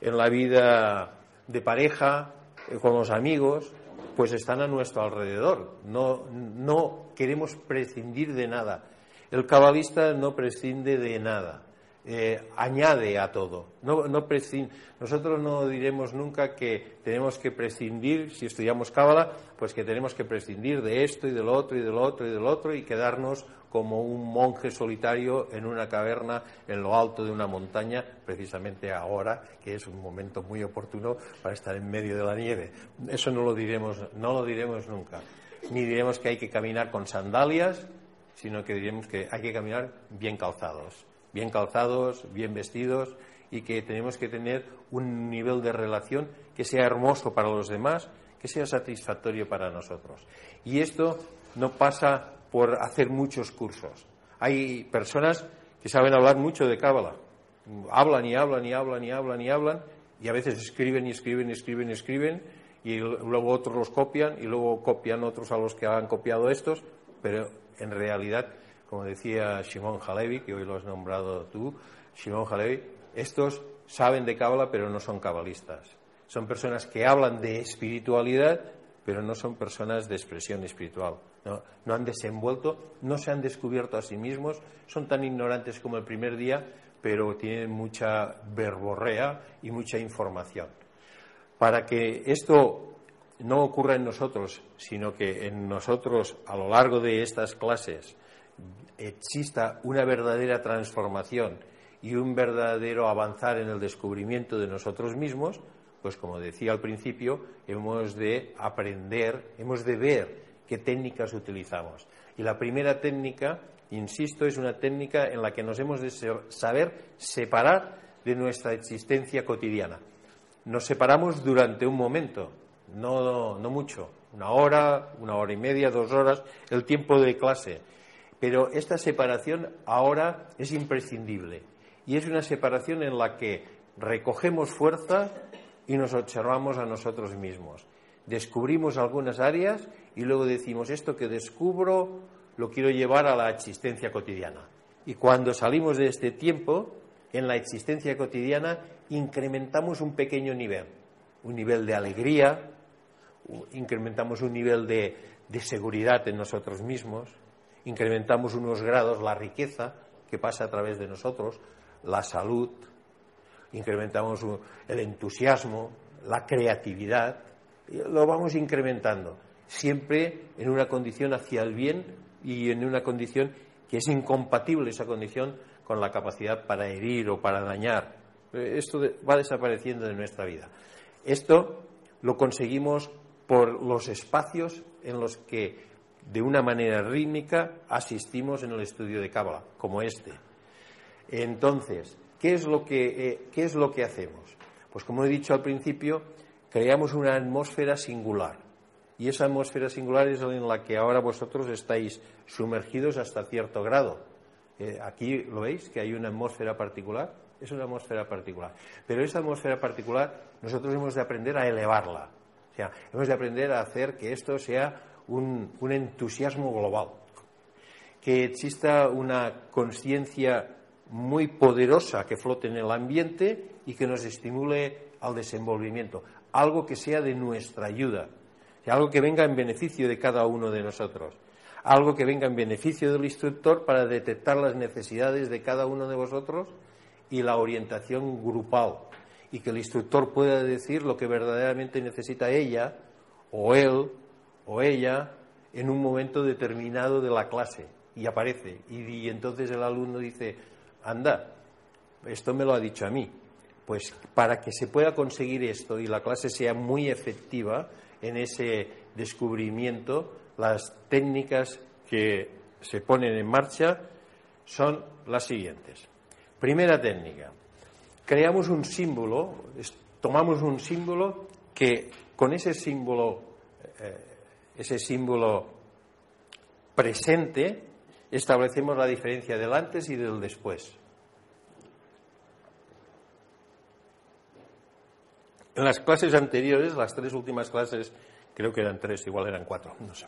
en 0.03 0.19
la 0.19 0.29
vida 0.29 1.16
de 1.47 1.61
pareja, 1.61 2.35
eh, 2.71 2.79
con 2.81 2.95
los 2.95 3.11
amigos, 3.11 3.73
pues 4.17 4.33
están 4.33 4.61
a 4.61 4.67
nuestro 4.67 5.03
alrededor. 5.03 5.79
No, 5.85 6.25
no 6.31 7.07
queremos 7.15 7.55
prescindir 7.55 8.35
de 8.35 8.49
nada. 8.49 8.85
El 9.31 9.47
cabalista 9.47 10.15
no 10.15 10.35
prescinde 10.35 10.97
de 10.99 11.19
nada. 11.19 11.63
Eh, 12.09 12.41
añade 12.57 13.19
a 13.19 13.33
todo. 13.33 13.67
No, 13.83 14.07
Nosotros 14.07 15.43
no 15.43 15.67
diremos 15.67 16.15
nunca 16.15 16.55
que 16.55 16.99
tenemos 17.03 17.37
que 17.37 17.51
prescindir, 17.51 18.31
si 18.31 18.47
estudiamos 18.47 18.93
Cábala, 18.93 19.33
pues 19.59 19.75
que 19.75 19.83
tenemos 19.83 20.15
que 20.15 20.25
prescindir 20.25 20.83
de 20.83 21.03
esto 21.03 21.27
y 21.27 21.33
del 21.33 21.49
otro 21.49 21.77
y 21.77 21.83
del 21.83 21.97
otro 21.97 22.25
y 22.29 22.31
del 22.31 22.47
otro 22.47 22.75
y 22.75 22.85
quedarnos 22.85 23.45
como 23.71 24.03
un 24.03 24.33
monje 24.33 24.71
solitario 24.71 25.49
en 25.53 25.67
una 25.67 25.89
caverna 25.89 26.43
en 26.67 26.83
lo 26.83 26.95
alto 26.95 27.25
de 27.25 27.31
una 27.31 27.47
montaña, 27.47 28.05
precisamente 28.25 28.93
ahora, 28.93 29.43
que 29.63 29.75
es 29.75 29.87
un 29.87 30.01
momento 30.01 30.43
muy 30.43 30.63
oportuno 30.63 31.17
para 31.43 31.55
estar 31.55 31.77
en 31.77 31.91
medio 31.91 32.17
de 32.17 32.25
la 32.25 32.35
nieve. 32.35 32.73
Eso 33.09 33.31
no 33.31 33.43
lo 33.43 33.55
diremos, 33.55 34.01
no 34.15 34.33
lo 34.33 34.45
diremos 34.45 34.89
nunca. 34.89 35.21
Ni 35.71 35.85
diremos 35.85 36.19
que 36.19 36.29
hay 36.29 36.37
que 36.37 36.49
caminar 36.49 36.91
con 36.91 37.07
sandalias, 37.07 37.87
sino 38.35 38.65
que 38.65 38.75
diremos 38.75 39.07
que 39.07 39.29
hay 39.31 39.43
que 39.43 39.53
caminar 39.53 39.93
bien 40.11 40.37
calzados 40.37 41.07
bien 41.37 41.51
calzados, 41.51 42.25
bien 42.33 42.55
vestidos 42.55 43.15
y 43.51 43.61
que 43.61 43.83
tenemos 43.83 44.17
que 44.17 44.27
tener 44.27 44.65
un 44.91 45.29
nivel 45.29 45.61
de 45.61 45.71
relación 45.71 46.31
que 46.57 46.65
sea 46.65 46.87
hermoso 46.87 47.35
para 47.35 47.51
los 47.51 47.69
demás, 47.69 48.09
que 48.41 48.49
sea 48.49 48.65
satisfactorio 48.65 49.47
para 49.47 49.71
nosotros. 49.71 50.27
Y 50.65 50.81
esto 50.81 51.19
no 51.55 51.73
pasa 51.73 52.36
por 52.57 52.83
hacer 52.83 53.11
muchos 53.11 53.51
cursos. 53.51 54.07
Hay 54.41 54.85
personas 54.85 55.47
que 55.83 55.91
saben 55.91 56.15
hablar 56.15 56.39
mucho 56.39 56.67
de 56.67 56.79
Cábala. 56.79 57.15
Hablan 57.91 58.25
y 58.25 58.35
hablan 58.35 58.65
y 58.65 58.73
hablan 58.73 59.05
y 59.05 59.11
hablan 59.11 59.41
y 59.43 59.51
hablan 59.51 59.83
y 60.23 60.29
a 60.29 60.33
veces 60.33 60.57
escriben 60.57 61.07
y 61.07 61.11
escriben 61.11 61.51
y 61.51 61.53
escriben 61.53 61.91
y 61.91 61.93
escriben 61.93 62.43
y 62.83 62.97
luego 62.97 63.51
otros 63.51 63.77
los 63.77 63.91
copian 63.91 64.39
y 64.43 64.47
luego 64.47 64.83
copian 64.83 65.23
otros 65.23 65.53
a 65.53 65.59
los 65.59 65.75
que 65.75 65.85
han 65.85 66.07
copiado 66.07 66.49
estos, 66.49 66.83
pero 67.21 67.47
en 67.79 67.91
realidad 67.91 68.47
como 68.89 69.05
decía 69.05 69.61
Shimon 69.61 70.01
Halevi, 70.01 70.41
que 70.41 70.55
hoy 70.55 70.65
lo 70.65 70.77
has 70.77 70.85
nombrado 70.85 71.45
tú, 71.53 71.75
Shimon 72.15 72.47
Halevi, 72.51 72.83
estos 73.15 73.61
saben 73.85 74.25
de 74.25 74.35
Cábala 74.35 74.71
pero 74.71 74.89
no 74.89 74.99
son 74.99 75.21
cabalistas. 75.21 75.95
Son 76.27 76.47
personas 76.47 76.87
que 76.87 77.05
hablan 77.05 77.39
de 77.39 77.59
espiritualidad, 77.61 78.63
pero 79.05 79.21
no 79.21 79.35
son 79.35 79.57
personas 79.57 80.09
de 80.09 80.15
expresión 80.15 80.65
espiritual. 80.65 81.17
No, 81.47 81.95
han 81.95 82.05
desenvuelto, 82.05 82.95
no 83.03 83.17
se 83.19 83.31
han 83.31 83.41
descubierto 83.41 83.97
a 83.97 84.03
sí 84.03 84.17
mismos, 84.17 84.61
son 84.89 85.07
tan 85.07 85.23
ignorantes 85.23 85.79
como 85.79 85.97
el 85.97 86.05
primer 86.05 86.37
día, 86.37 86.67
pero 87.01 87.37
tienen 87.37 87.71
mucha 87.71 88.43
verborrea 88.53 89.41
y 89.63 89.71
mucha 89.71 89.97
información. 89.99 90.67
Para 91.57 91.87
que 91.87 92.25
esto 92.27 92.97
no 93.41 93.63
ocurra 93.63 93.95
en 93.95 94.05
nosotros, 94.05 94.61
sino 94.77 95.15
que 95.15 95.47
en 95.47 95.69
nosotros, 95.69 96.37
a 96.47 96.57
lo 96.57 96.69
largo 96.69 96.99
de 96.99 97.23
estas 97.23 97.55
clases, 97.55 98.17
exista 98.99 99.81
una 99.85 100.05
verdadera 100.05 100.63
transformación 100.63 101.59
y 102.03 102.17
un 102.17 102.35
verdadero 102.35 103.09
avanzar 103.09 103.59
en 103.59 103.69
el 103.69 103.79
descubrimiento 103.79 104.59
de 104.59 104.67
nosotros 104.67 105.17
mismos, 105.17 105.61
pues 106.03 106.17
como 106.17 106.41
decía 106.41 106.73
al 106.73 106.81
principio, 106.81 107.41
hemos 107.67 108.17
de 108.17 108.55
aprender, 108.59 109.55
hemos 109.59 109.85
de 109.85 109.97
ver 109.97 110.46
qué 110.67 110.79
técnicas 110.79 111.33
utilizamos. 111.35 112.07
Y 112.37 112.43
la 112.43 112.59
primera 112.59 113.01
técnica, 113.01 113.61
insisto, 113.91 114.47
es 114.47 114.57
una 114.57 114.79
técnica 114.79 115.27
en 115.27 115.43
la 115.43 115.53
que 115.53 115.63
nos 115.63 115.79
hemos 115.79 116.01
de 116.01 116.11
saber 116.49 117.13
separar 117.17 117.99
de 118.25 118.35
nuestra 118.35 118.73
existencia 118.73 119.45
cotidiana. 119.45 119.99
Nos 120.65 120.85
separamos 120.85 121.45
durante 121.45 121.87
un 121.87 121.95
momento, 121.95 122.51
no, 122.95 123.59
no 123.59 123.71
mucho, 123.71 124.11
una 124.33 124.51
hora, 124.51 125.13
una 125.21 125.37
hora 125.37 125.53
y 125.53 125.57
media, 125.57 125.91
dos 125.91 126.13
horas, 126.13 126.43
el 126.71 126.85
tiempo 126.85 127.21
de 127.21 127.37
clase 127.37 127.81
pero 128.39 128.71
esta 128.71 128.99
separación 128.99 129.71
ahora 129.87 130.49
es 130.59 130.73
imprescindible 130.73 131.63
y 132.07 132.17
es 132.17 132.27
una 132.27 132.43
separación 132.43 133.03
en 133.03 133.17
la 133.17 133.37
que 133.37 133.65
recogemos 133.97 134.71
fuerza 134.71 135.33
y 135.87 135.97
nos 135.97 136.15
observamos 136.15 136.79
a 136.79 136.85
nosotros 136.85 137.35
mismos. 137.37 137.87
Descubrimos 138.27 138.99
algunas 138.99 139.39
áreas 139.41 139.89
y 140.15 140.23
luego 140.23 140.47
decimos, 140.47 140.91
esto 140.91 141.17
que 141.17 141.29
descubro 141.29 142.21
lo 142.57 142.71
quiero 142.71 142.91
llevar 142.91 143.27
a 143.27 143.37
la 143.37 143.51
existencia 143.51 144.11
cotidiana. 144.11 144.69
Y 145.05 145.15
cuando 145.15 145.55
salimos 145.55 145.97
de 145.97 146.07
este 146.07 146.33
tiempo, 146.33 146.97
en 147.33 147.47
la 147.47 147.57
existencia 147.57 148.17
cotidiana 148.17 148.81
incrementamos 149.11 150.01
un 150.01 150.17
pequeño 150.17 150.55
nivel, 150.55 150.87
un 151.45 151.55
nivel 151.55 151.87
de 151.87 151.95
alegría, 151.95 152.71
incrementamos 153.73 154.43
un 154.43 154.53
nivel 154.53 154.87
de, 154.87 155.17
de 155.49 155.61
seguridad 155.61 156.27
en 156.27 156.37
nosotros 156.37 156.83
mismos, 156.83 157.31
incrementamos 157.85 158.55
unos 158.55 158.83
grados 158.83 159.23
la 159.23 159.35
riqueza 159.35 159.95
que 160.29 160.39
pasa 160.39 160.65
a 160.65 160.71
través 160.71 160.99
de 160.99 161.07
nosotros, 161.07 161.61
la 162.03 162.23
salud, 162.23 162.71
incrementamos 163.73 164.45
el 164.89 165.01
entusiasmo, 165.01 165.93
la 166.25 166.47
creatividad, 166.47 167.39
lo 167.89 168.27
vamos 168.27 168.55
incrementando, 168.55 169.39
siempre 169.67 170.47
en 170.59 170.71
una 170.71 170.87
condición 170.87 171.33
hacia 171.35 171.63
el 171.63 171.75
bien 171.75 172.05
y 172.45 172.71
en 172.71 172.85
una 172.85 173.03
condición 173.03 173.53
que 173.89 173.99
es 173.99 174.09
incompatible 174.09 174.91
esa 174.91 175.07
condición 175.07 175.57
con 175.85 176.01
la 176.01 176.11
capacidad 176.11 176.67
para 176.67 176.89
herir 176.89 177.29
o 177.31 177.41
para 177.41 177.63
dañar. 177.63 178.17
Esto 178.53 179.01
va 179.29 179.37
desapareciendo 179.37 180.07
de 180.07 180.15
nuestra 180.15 180.45
vida. 180.45 180.69
Esto 181.25 181.83
lo 182.23 182.37
conseguimos 182.37 183.11
por 183.47 183.83
los 183.83 184.09
espacios 184.09 184.83
en 185.03 185.21
los 185.21 185.37
que 185.37 185.85
de 186.33 186.43
una 186.43 186.63
manera 186.63 187.03
rítmica 187.03 187.83
asistimos 187.89 188.63
en 188.65 188.73
el 188.73 188.81
estudio 188.81 189.21
de 189.21 189.31
Cábala, 189.31 189.63
como 189.79 190.03
este. 190.03 190.33
Entonces, 191.29 192.19
¿qué 192.41 192.55
es, 192.55 192.67
lo 192.67 192.85
que, 192.85 193.29
eh, 193.29 193.49
¿qué 193.53 193.65
es 193.65 193.75
lo 193.75 193.93
que 193.93 194.03
hacemos? 194.03 194.57
Pues 194.93 195.05
como 195.05 195.25
he 195.25 195.29
dicho 195.29 195.55
al 195.55 195.63
principio, 195.63 196.23
creamos 196.71 197.15
una 197.15 197.35
atmósfera 197.35 197.97
singular. 197.97 198.59
Y 199.19 199.29
esa 199.29 199.47
atmósfera 199.47 199.89
singular 199.89 200.29
es 200.29 200.43
en 200.43 200.69
la 200.69 200.83
que 200.83 200.97
ahora 200.97 201.21
vosotros 201.21 201.69
estáis 201.69 202.21
sumergidos 202.47 203.17
hasta 203.17 203.45
cierto 203.45 203.83
grado. 203.83 204.19
Eh, 204.79 204.99
aquí 205.03 205.39
lo 205.45 205.63
veis, 205.63 205.89
que 205.89 206.01
hay 206.01 206.13
una 206.13 206.29
atmósfera 206.29 206.77
particular. 206.77 207.35
Es 207.61 207.73
una 207.73 207.85
atmósfera 207.85 208.29
particular. 208.29 208.75
Pero 209.07 209.25
esa 209.25 209.39
atmósfera 209.39 209.81
particular 209.81 210.43
nosotros 210.61 210.93
hemos 210.95 211.15
de 211.15 211.23
aprender 211.23 211.57
a 211.57 211.67
elevarla. 211.67 212.29
O 212.73 212.77
sea, 212.77 212.91
hemos 213.13 213.27
de 213.27 213.35
aprender 213.35 213.73
a 213.73 213.81
hacer 213.81 214.19
que 214.19 214.33
esto 214.33 214.59
sea 214.59 215.01
un, 215.29 215.71
entusiasmo 215.91 216.73
global, 216.73 217.09
que 218.21 218.45
exista 218.45 219.09
una 219.09 219.69
conciencia 219.71 220.77
muy 221.11 221.49
poderosa 221.49 222.27
que 222.27 222.37
flote 222.37 222.69
en 222.69 222.77
el 222.77 222.91
ambiente 222.91 223.77
y 223.87 223.95
que 223.95 224.07
nos 224.07 224.25
estimule 224.25 225.07
al 225.21 225.35
desenvolvimiento, 225.35 226.23
algo 226.61 226.87
que 226.87 226.97
sea 226.97 227.21
de 227.21 227.35
nuestra 227.35 227.87
ayuda, 227.87 228.29
algo 228.87 229.11
que 229.11 229.21
venga 229.21 229.45
en 229.45 229.57
beneficio 229.57 230.09
de 230.09 230.19
cada 230.19 230.47
uno 230.47 230.71
de 230.71 230.83
nosotros, 230.83 231.35
algo 231.85 232.15
que 232.15 232.25
venga 232.25 232.47
en 232.47 232.57
beneficio 232.57 233.13
del 233.13 233.25
instructor 233.25 233.85
para 233.85 234.07
detectar 234.07 234.57
las 234.57 234.75
necesidades 234.75 235.51
de 235.51 235.63
cada 235.63 235.87
uno 235.87 236.09
de 236.09 236.17
vosotros 236.17 236.69
y 237.31 237.43
la 237.43 237.57
orientación 237.57 238.43
grupal, 238.43 238.95
y 239.53 239.61
que 239.61 239.71
el 239.71 239.79
instructor 239.79 240.33
pueda 240.33 240.63
decir 240.63 241.03
lo 241.03 241.17
que 241.17 241.27
verdaderamente 241.27 242.01
necesita 242.01 242.51
ella 242.51 242.97
o 243.51 243.75
él 243.75 244.11
o 244.65 244.83
ella 244.83 245.33
en 245.73 245.91
un 245.91 246.01
momento 246.01 246.43
determinado 246.43 247.21
de 247.21 247.31
la 247.31 247.49
clase 247.49 247.87
y 248.15 248.27
aparece. 248.27 248.81
Y, 248.89 249.29
entonces 249.29 249.71
el 249.71 249.83
alumno 249.83 250.19
dice, 250.19 250.57
anda, 251.05 251.53
esto 252.25 252.55
me 252.55 252.65
lo 252.65 252.73
ha 252.73 252.81
dicho 252.81 253.07
a 253.07 253.11
mí. 253.11 253.31
Pues 253.87 254.13
para 254.35 254.61
que 254.61 254.73
se 254.73 254.89
pueda 254.89 255.15
conseguir 255.15 255.63
esto 255.65 255.99
y 255.99 256.07
la 256.07 256.23
clase 256.23 256.49
sea 256.49 256.75
muy 256.75 257.09
efectiva 257.09 257.89
en 258.21 258.37
ese 258.37 258.89
descubrimiento, 259.15 260.33
las 260.59 260.93
técnicas 261.09 261.79
que 262.09 262.51
se 262.81 263.01
ponen 263.01 263.37
en 263.37 263.47
marcha 263.47 264.01
son 264.65 265.05
las 265.27 265.45
siguientes. 265.45 266.07
Primera 266.59 267.01
técnica. 267.01 267.53
Creamos 268.25 268.69
un 268.69 268.85
símbolo, 268.85 269.67
tomamos 270.21 270.63
un 270.63 270.81
símbolo 270.81 271.47
que 271.73 272.11
con 272.35 272.53
ese 272.53 272.75
símbolo, 272.75 273.41
eh, 274.01 274.17
ese 274.77 274.99
símbolo 274.99 275.67
presente, 276.95 277.85
establecemos 278.31 278.97
la 278.97 279.07
diferencia 279.07 279.57
del 279.57 279.73
antes 279.73 280.09
y 280.11 280.17
del 280.17 280.41
después. 280.41 280.93
En 285.77 285.85
las 285.85 286.01
clases 286.01 286.33
anteriores, 286.33 286.97
las 286.97 287.15
tres 287.15 287.35
últimas 287.35 287.69
clases, 287.69 288.11
creo 288.55 288.73
que 288.73 288.81
eran 288.81 288.99
tres, 288.99 289.27
igual 289.27 289.47
eran 289.47 289.67
cuatro, 289.67 289.95
no 290.01 290.15
sé. 290.15 290.27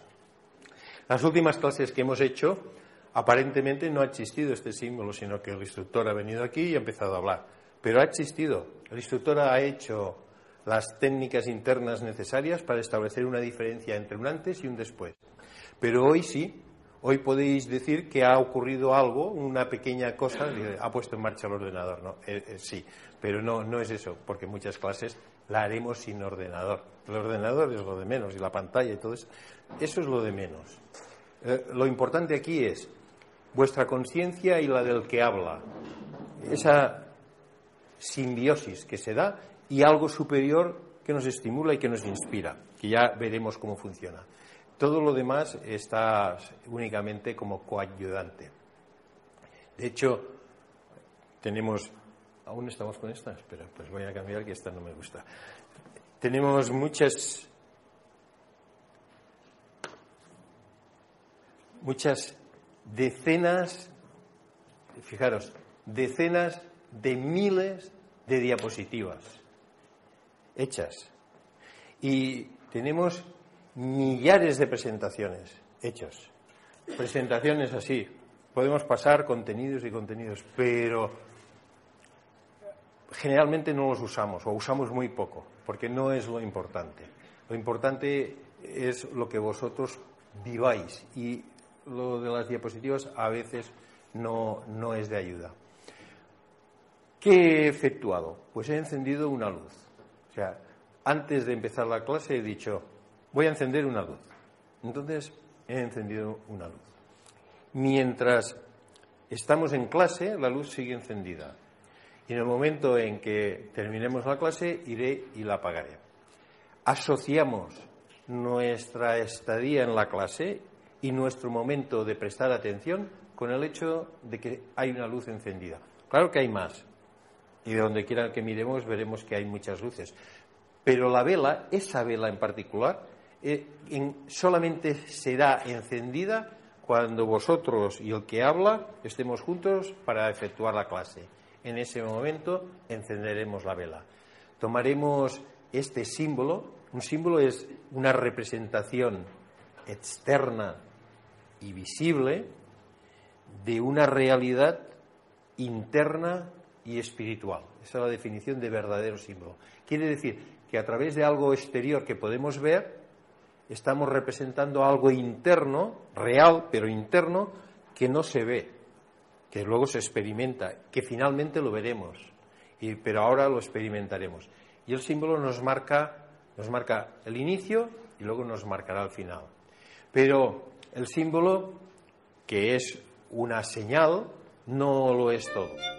Las 1.09 1.25
últimas 1.25 1.57
clases 1.57 1.91
que 1.91 2.03
hemos 2.03 2.21
hecho, 2.21 2.75
aparentemente 3.15 3.89
no 3.89 4.03
ha 4.03 4.05
existido 4.05 4.53
este 4.53 4.75
símbolo, 4.75 5.11
sino 5.15 5.41
que 5.41 5.53
el 5.53 5.61
instructor 5.61 6.07
ha 6.07 6.13
venido 6.13 6.45
aquí 6.45 6.65
y 6.65 6.75
ha 6.75 6.79
empezado 6.79 7.15
a 7.15 7.19
hablar. 7.19 7.47
Pero 7.81 8.01
ha 8.01 8.05
existido. 8.05 8.67
El 8.91 8.99
instructor 8.99 9.39
ha 9.39 9.59
hecho 9.61 10.19
las 10.67 10.99
técnicas 10.99 11.47
internas 11.47 12.03
necesarias 12.03 12.63
para 12.63 12.81
establecer 12.81 13.25
una 13.25 13.41
diferencia 13.41 13.97
entre 13.97 14.19
un 14.19 14.27
antes 14.27 14.63
y 14.63 14.67
un 14.67 14.77
después. 14.77 15.15
Pero 15.81 16.05
hoy 16.05 16.23
sí, 16.23 16.63
hoy 17.03 17.19
podéis 17.19 17.69
decir 17.69 18.09
que 18.09 18.25
ha 18.25 18.39
ocurrido 18.39 18.95
algo, 18.95 19.31
una 19.31 19.69
pequeña 19.69 20.17
cosa, 20.17 20.51
ha 20.81 20.91
puesto 20.91 21.17
en 21.17 21.23
marcha 21.23 21.47
el 21.47 21.55
ordenador, 21.55 22.03
¿no? 22.03 22.17
Eh, 22.27 22.43
eh, 22.47 22.59
sí, 22.59 22.85
pero 23.21 23.43
no, 23.43 23.63
no 23.63 23.81
es 23.81 23.91
eso, 23.91 24.17
porque 24.27 24.47
muchas 24.47 24.79
clases 24.79 25.17
la 25.49 25.63
haremos 25.63 25.99
sin 25.99 26.23
ordenador. 26.23 26.83
El 27.07 27.15
ordenador 27.15 27.73
es 27.73 27.81
lo 27.81 27.99
de 27.99 28.05
menos 28.05 28.35
y 28.35 28.39
la 28.39 28.51
pantalla 28.51 28.93
y 28.93 28.97
todo 28.97 29.15
eso, 29.15 29.27
eso 29.81 30.01
es 30.01 30.07
lo 30.07 30.23
de 30.23 30.33
menos. 30.33 30.79
Eh, 31.45 31.67
lo 31.73 31.87
importante 31.87 32.35
aquí 32.35 32.65
es 32.65 32.89
vuestra 33.55 33.87
conciencia 33.87 34.61
y 34.61 34.67
la 34.67 34.83
del 34.83 35.07
que 35.07 35.23
habla. 35.23 35.61
Esa 36.51 37.07
simbiosis 37.99 38.85
que 38.85 38.97
se 38.97 39.15
da 39.15 39.39
y 39.69 39.83
algo 39.83 40.09
superior 40.09 40.81
que 41.05 41.13
nos 41.13 41.27
estimula 41.27 41.75
y 41.75 41.79
que 41.79 41.89
nos 41.89 42.05
inspira, 42.05 42.57
que 42.79 42.89
ya 42.89 43.15
veremos 43.19 43.57
cómo 43.59 43.77
funciona. 43.77 44.25
Todo 44.79 45.01
lo 45.01 45.13
demás 45.13 45.59
está 45.65 46.39
únicamente 46.67 47.35
como 47.35 47.63
coayudante. 47.63 48.51
De 49.77 49.87
hecho, 49.87 50.25
tenemos. 51.41 51.91
¿Aún 52.47 52.69
estamos 52.69 52.97
con 52.99 53.11
esta? 53.11 53.33
Espera, 53.33 53.67
pues 53.77 53.91
voy 53.91 54.05
a 54.05 54.13
cambiar 54.13 54.45
que 54.45 54.53
esta 54.53 54.71
no 54.71 54.81
me 54.81 54.93
gusta. 54.93 55.25
Tenemos 56.21 56.71
muchas. 56.71 57.47
Muchas 61.83 62.37
decenas, 62.85 63.91
fijaros, 65.03 65.53
decenas 65.87 66.61
de 66.91 67.17
miles 67.17 67.93
de 68.27 68.41
diapositivas 68.41 69.41
hechas. 70.59 71.09
Y 72.03 72.45
tenemos 72.71 73.25
millares 73.79 74.59
de 74.59 74.67
presentaciones 74.67 75.57
hechas. 75.81 76.29
Presentaciones 76.97 77.73
así. 77.73 78.09
Podemos 78.53 78.83
pasar 78.83 79.25
contenidos 79.25 79.85
y 79.85 79.91
contenidos, 79.91 80.45
pero 80.57 81.13
generalmente 83.13 83.73
no 83.73 83.91
los 83.91 84.01
usamos 84.01 84.45
o 84.47 84.51
usamos 84.51 84.91
muy 84.91 85.09
poco, 85.09 85.45
porque 85.65 85.89
no 85.89 86.13
es 86.13 86.27
lo 86.27 86.41
importante. 86.41 87.05
Lo 87.49 87.55
importante 87.55 88.37
es 88.65 89.05
lo 89.13 89.29
que 89.29 89.39
vosotros 89.39 90.01
viváis 90.45 91.07
y 91.15 91.45
lo 91.87 92.21
de 92.21 92.31
las 92.31 92.49
diapositivas 92.49 93.09
a 93.15 93.29
veces 93.29 93.71
no, 94.15 94.65
no 94.67 94.95
es 94.95 95.09
de 95.09 95.19
ayuda. 95.19 95.55
¿Qué 97.21 97.31
he 97.31 97.69
efectuado? 97.69 98.39
Pues 98.53 98.69
he 98.71 98.77
encendido 98.77 99.29
una 99.29 99.49
luz. 99.49 99.73
O 100.31 100.35
sea, 100.35 100.59
antes 101.05 101.47
de 101.47 101.53
empezar 101.53 101.87
la 101.87 102.05
clase 102.05 102.39
he 102.39 102.43
dicho, 102.43 102.83
voy 103.33 103.47
a 103.47 103.51
encender 103.51 103.87
una 103.87 104.03
luz. 104.03 104.21
Entonces 104.83 105.33
he 105.67 105.81
encendido 105.81 106.41
una 106.49 106.67
luz. 106.67 106.81
Mientras 107.75 108.57
estamos 109.31 109.73
en 109.73 109.87
clase, 109.87 110.39
la 110.39 110.49
luz 110.49 110.71
sigue 110.71 110.95
encendida. 110.95 111.55
Y 112.27 112.33
en 112.33 112.41
el 112.41 112.45
momento 112.45 112.99
en 112.99 113.21
que 113.21 113.71
terminemos 113.75 114.25
la 114.27 114.39
clase, 114.39 114.83
iré 114.87 115.25
y 115.35 115.45
la 115.45 115.55
apagaré. 115.55 115.99
Asociamos 116.85 117.75
nuestra 118.27 119.19
estadía 119.19 119.83
en 119.85 119.95
la 119.95 120.09
clase 120.09 120.61
y 121.01 121.13
nuestro 121.13 121.51
momento 121.51 122.05
de 122.05 122.15
prestar 122.15 122.53
atención 122.53 123.09
con 123.35 123.51
el 123.51 123.63
hecho 123.65 124.09
de 124.23 124.39
que 124.39 124.63
hay 124.77 124.91
una 124.91 125.07
luz 125.07 125.29
encendida. 125.29 125.79
Claro 126.09 126.31
que 126.31 126.41
hay 126.41 126.49
más. 126.49 126.85
Y 127.65 127.75
de 127.75 127.81
donde 127.81 128.05
quiera 128.05 128.33
que 128.33 128.43
miremos 128.43 128.85
veremos 128.85 129.25
que 129.25 129.37
hay 129.37 129.45
muchas 129.45 129.81
luces. 129.81 130.15
Pero 130.85 131.11
la 131.11 131.23
vela, 131.23 131.69
esa 131.71 132.03
vela 132.03 132.29
en 132.29 132.39
particular, 132.39 133.03
eh, 133.43 133.67
solamente 134.27 134.95
será 135.07 135.63
encendida 135.65 136.59
cuando 136.89 137.27
vosotros 137.27 138.01
y 138.01 138.11
el 138.11 138.25
que 138.25 138.43
habla 138.43 138.87
estemos 139.05 139.41
juntos 139.43 139.95
para 140.05 140.31
efectuar 140.31 140.75
la 140.75 140.89
clase. 140.89 141.29
En 141.63 141.77
ese 141.79 142.03
momento 142.03 142.65
encenderemos 142.89 143.65
la 143.65 143.75
vela. 143.75 144.05
Tomaremos 144.59 145.41
este 145.73 146.05
símbolo. 146.05 146.79
Un 146.93 147.03
símbolo 147.03 147.41
es 147.41 147.69
una 147.93 148.13
representación 148.13 149.27
externa 149.87 150.77
y 151.61 151.73
visible 151.73 152.47
de 153.65 153.81
una 153.81 154.07
realidad 154.07 154.81
interna 155.59 156.51
y 156.85 156.99
espiritual. 156.99 157.65
Esa 157.83 157.99
es 157.99 158.05
la 158.05 158.11
definición 158.11 158.61
de 158.61 158.71
verdadero 158.71 159.19
símbolo. 159.19 159.57
Quiere 159.87 160.07
decir 160.07 160.39
que 160.71 160.79
a 160.79 160.85
través 160.85 161.15
de 161.15 161.25
algo 161.25 161.53
exterior 161.53 162.05
que 162.05 162.15
podemos 162.15 162.59
ver, 162.59 162.99
estamos 163.69 164.09
representando 164.09 164.85
algo 164.85 165.11
interno, 165.11 165.95
real, 166.15 166.69
pero 166.71 166.89
interno, 166.89 167.53
que 167.95 168.09
no 168.09 168.23
se 168.23 168.45
ve, 168.45 168.71
que 169.51 169.63
luego 169.63 169.87
se 169.87 169.99
experimenta, 169.99 170.83
que 170.91 171.03
finalmente 171.03 171.61
lo 171.61 171.71
veremos, 171.71 172.19
pero 173.03 173.23
ahora 173.23 173.49
lo 173.49 173.59
experimentaremos. 173.59 174.49
Y 174.87 174.95
el 174.95 175.01
símbolo 175.01 175.39
nos 175.39 175.63
marca, 175.63 176.27
nos 176.57 176.71
marca 176.71 177.17
el 177.25 177.37
inicio 177.37 177.91
y 178.19 178.25
luego 178.25 178.45
nos 178.45 178.65
marcará 178.65 179.03
el 179.03 179.11
final. 179.11 179.47
Pero 180.13 180.71
el 180.93 181.07
símbolo, 181.07 181.75
que 182.47 182.75
es 182.75 183.03
una 183.31 183.63
señal, 183.63 184.27
no 184.67 185.13
lo 185.13 185.31
es 185.31 185.53
todo. 185.53 185.98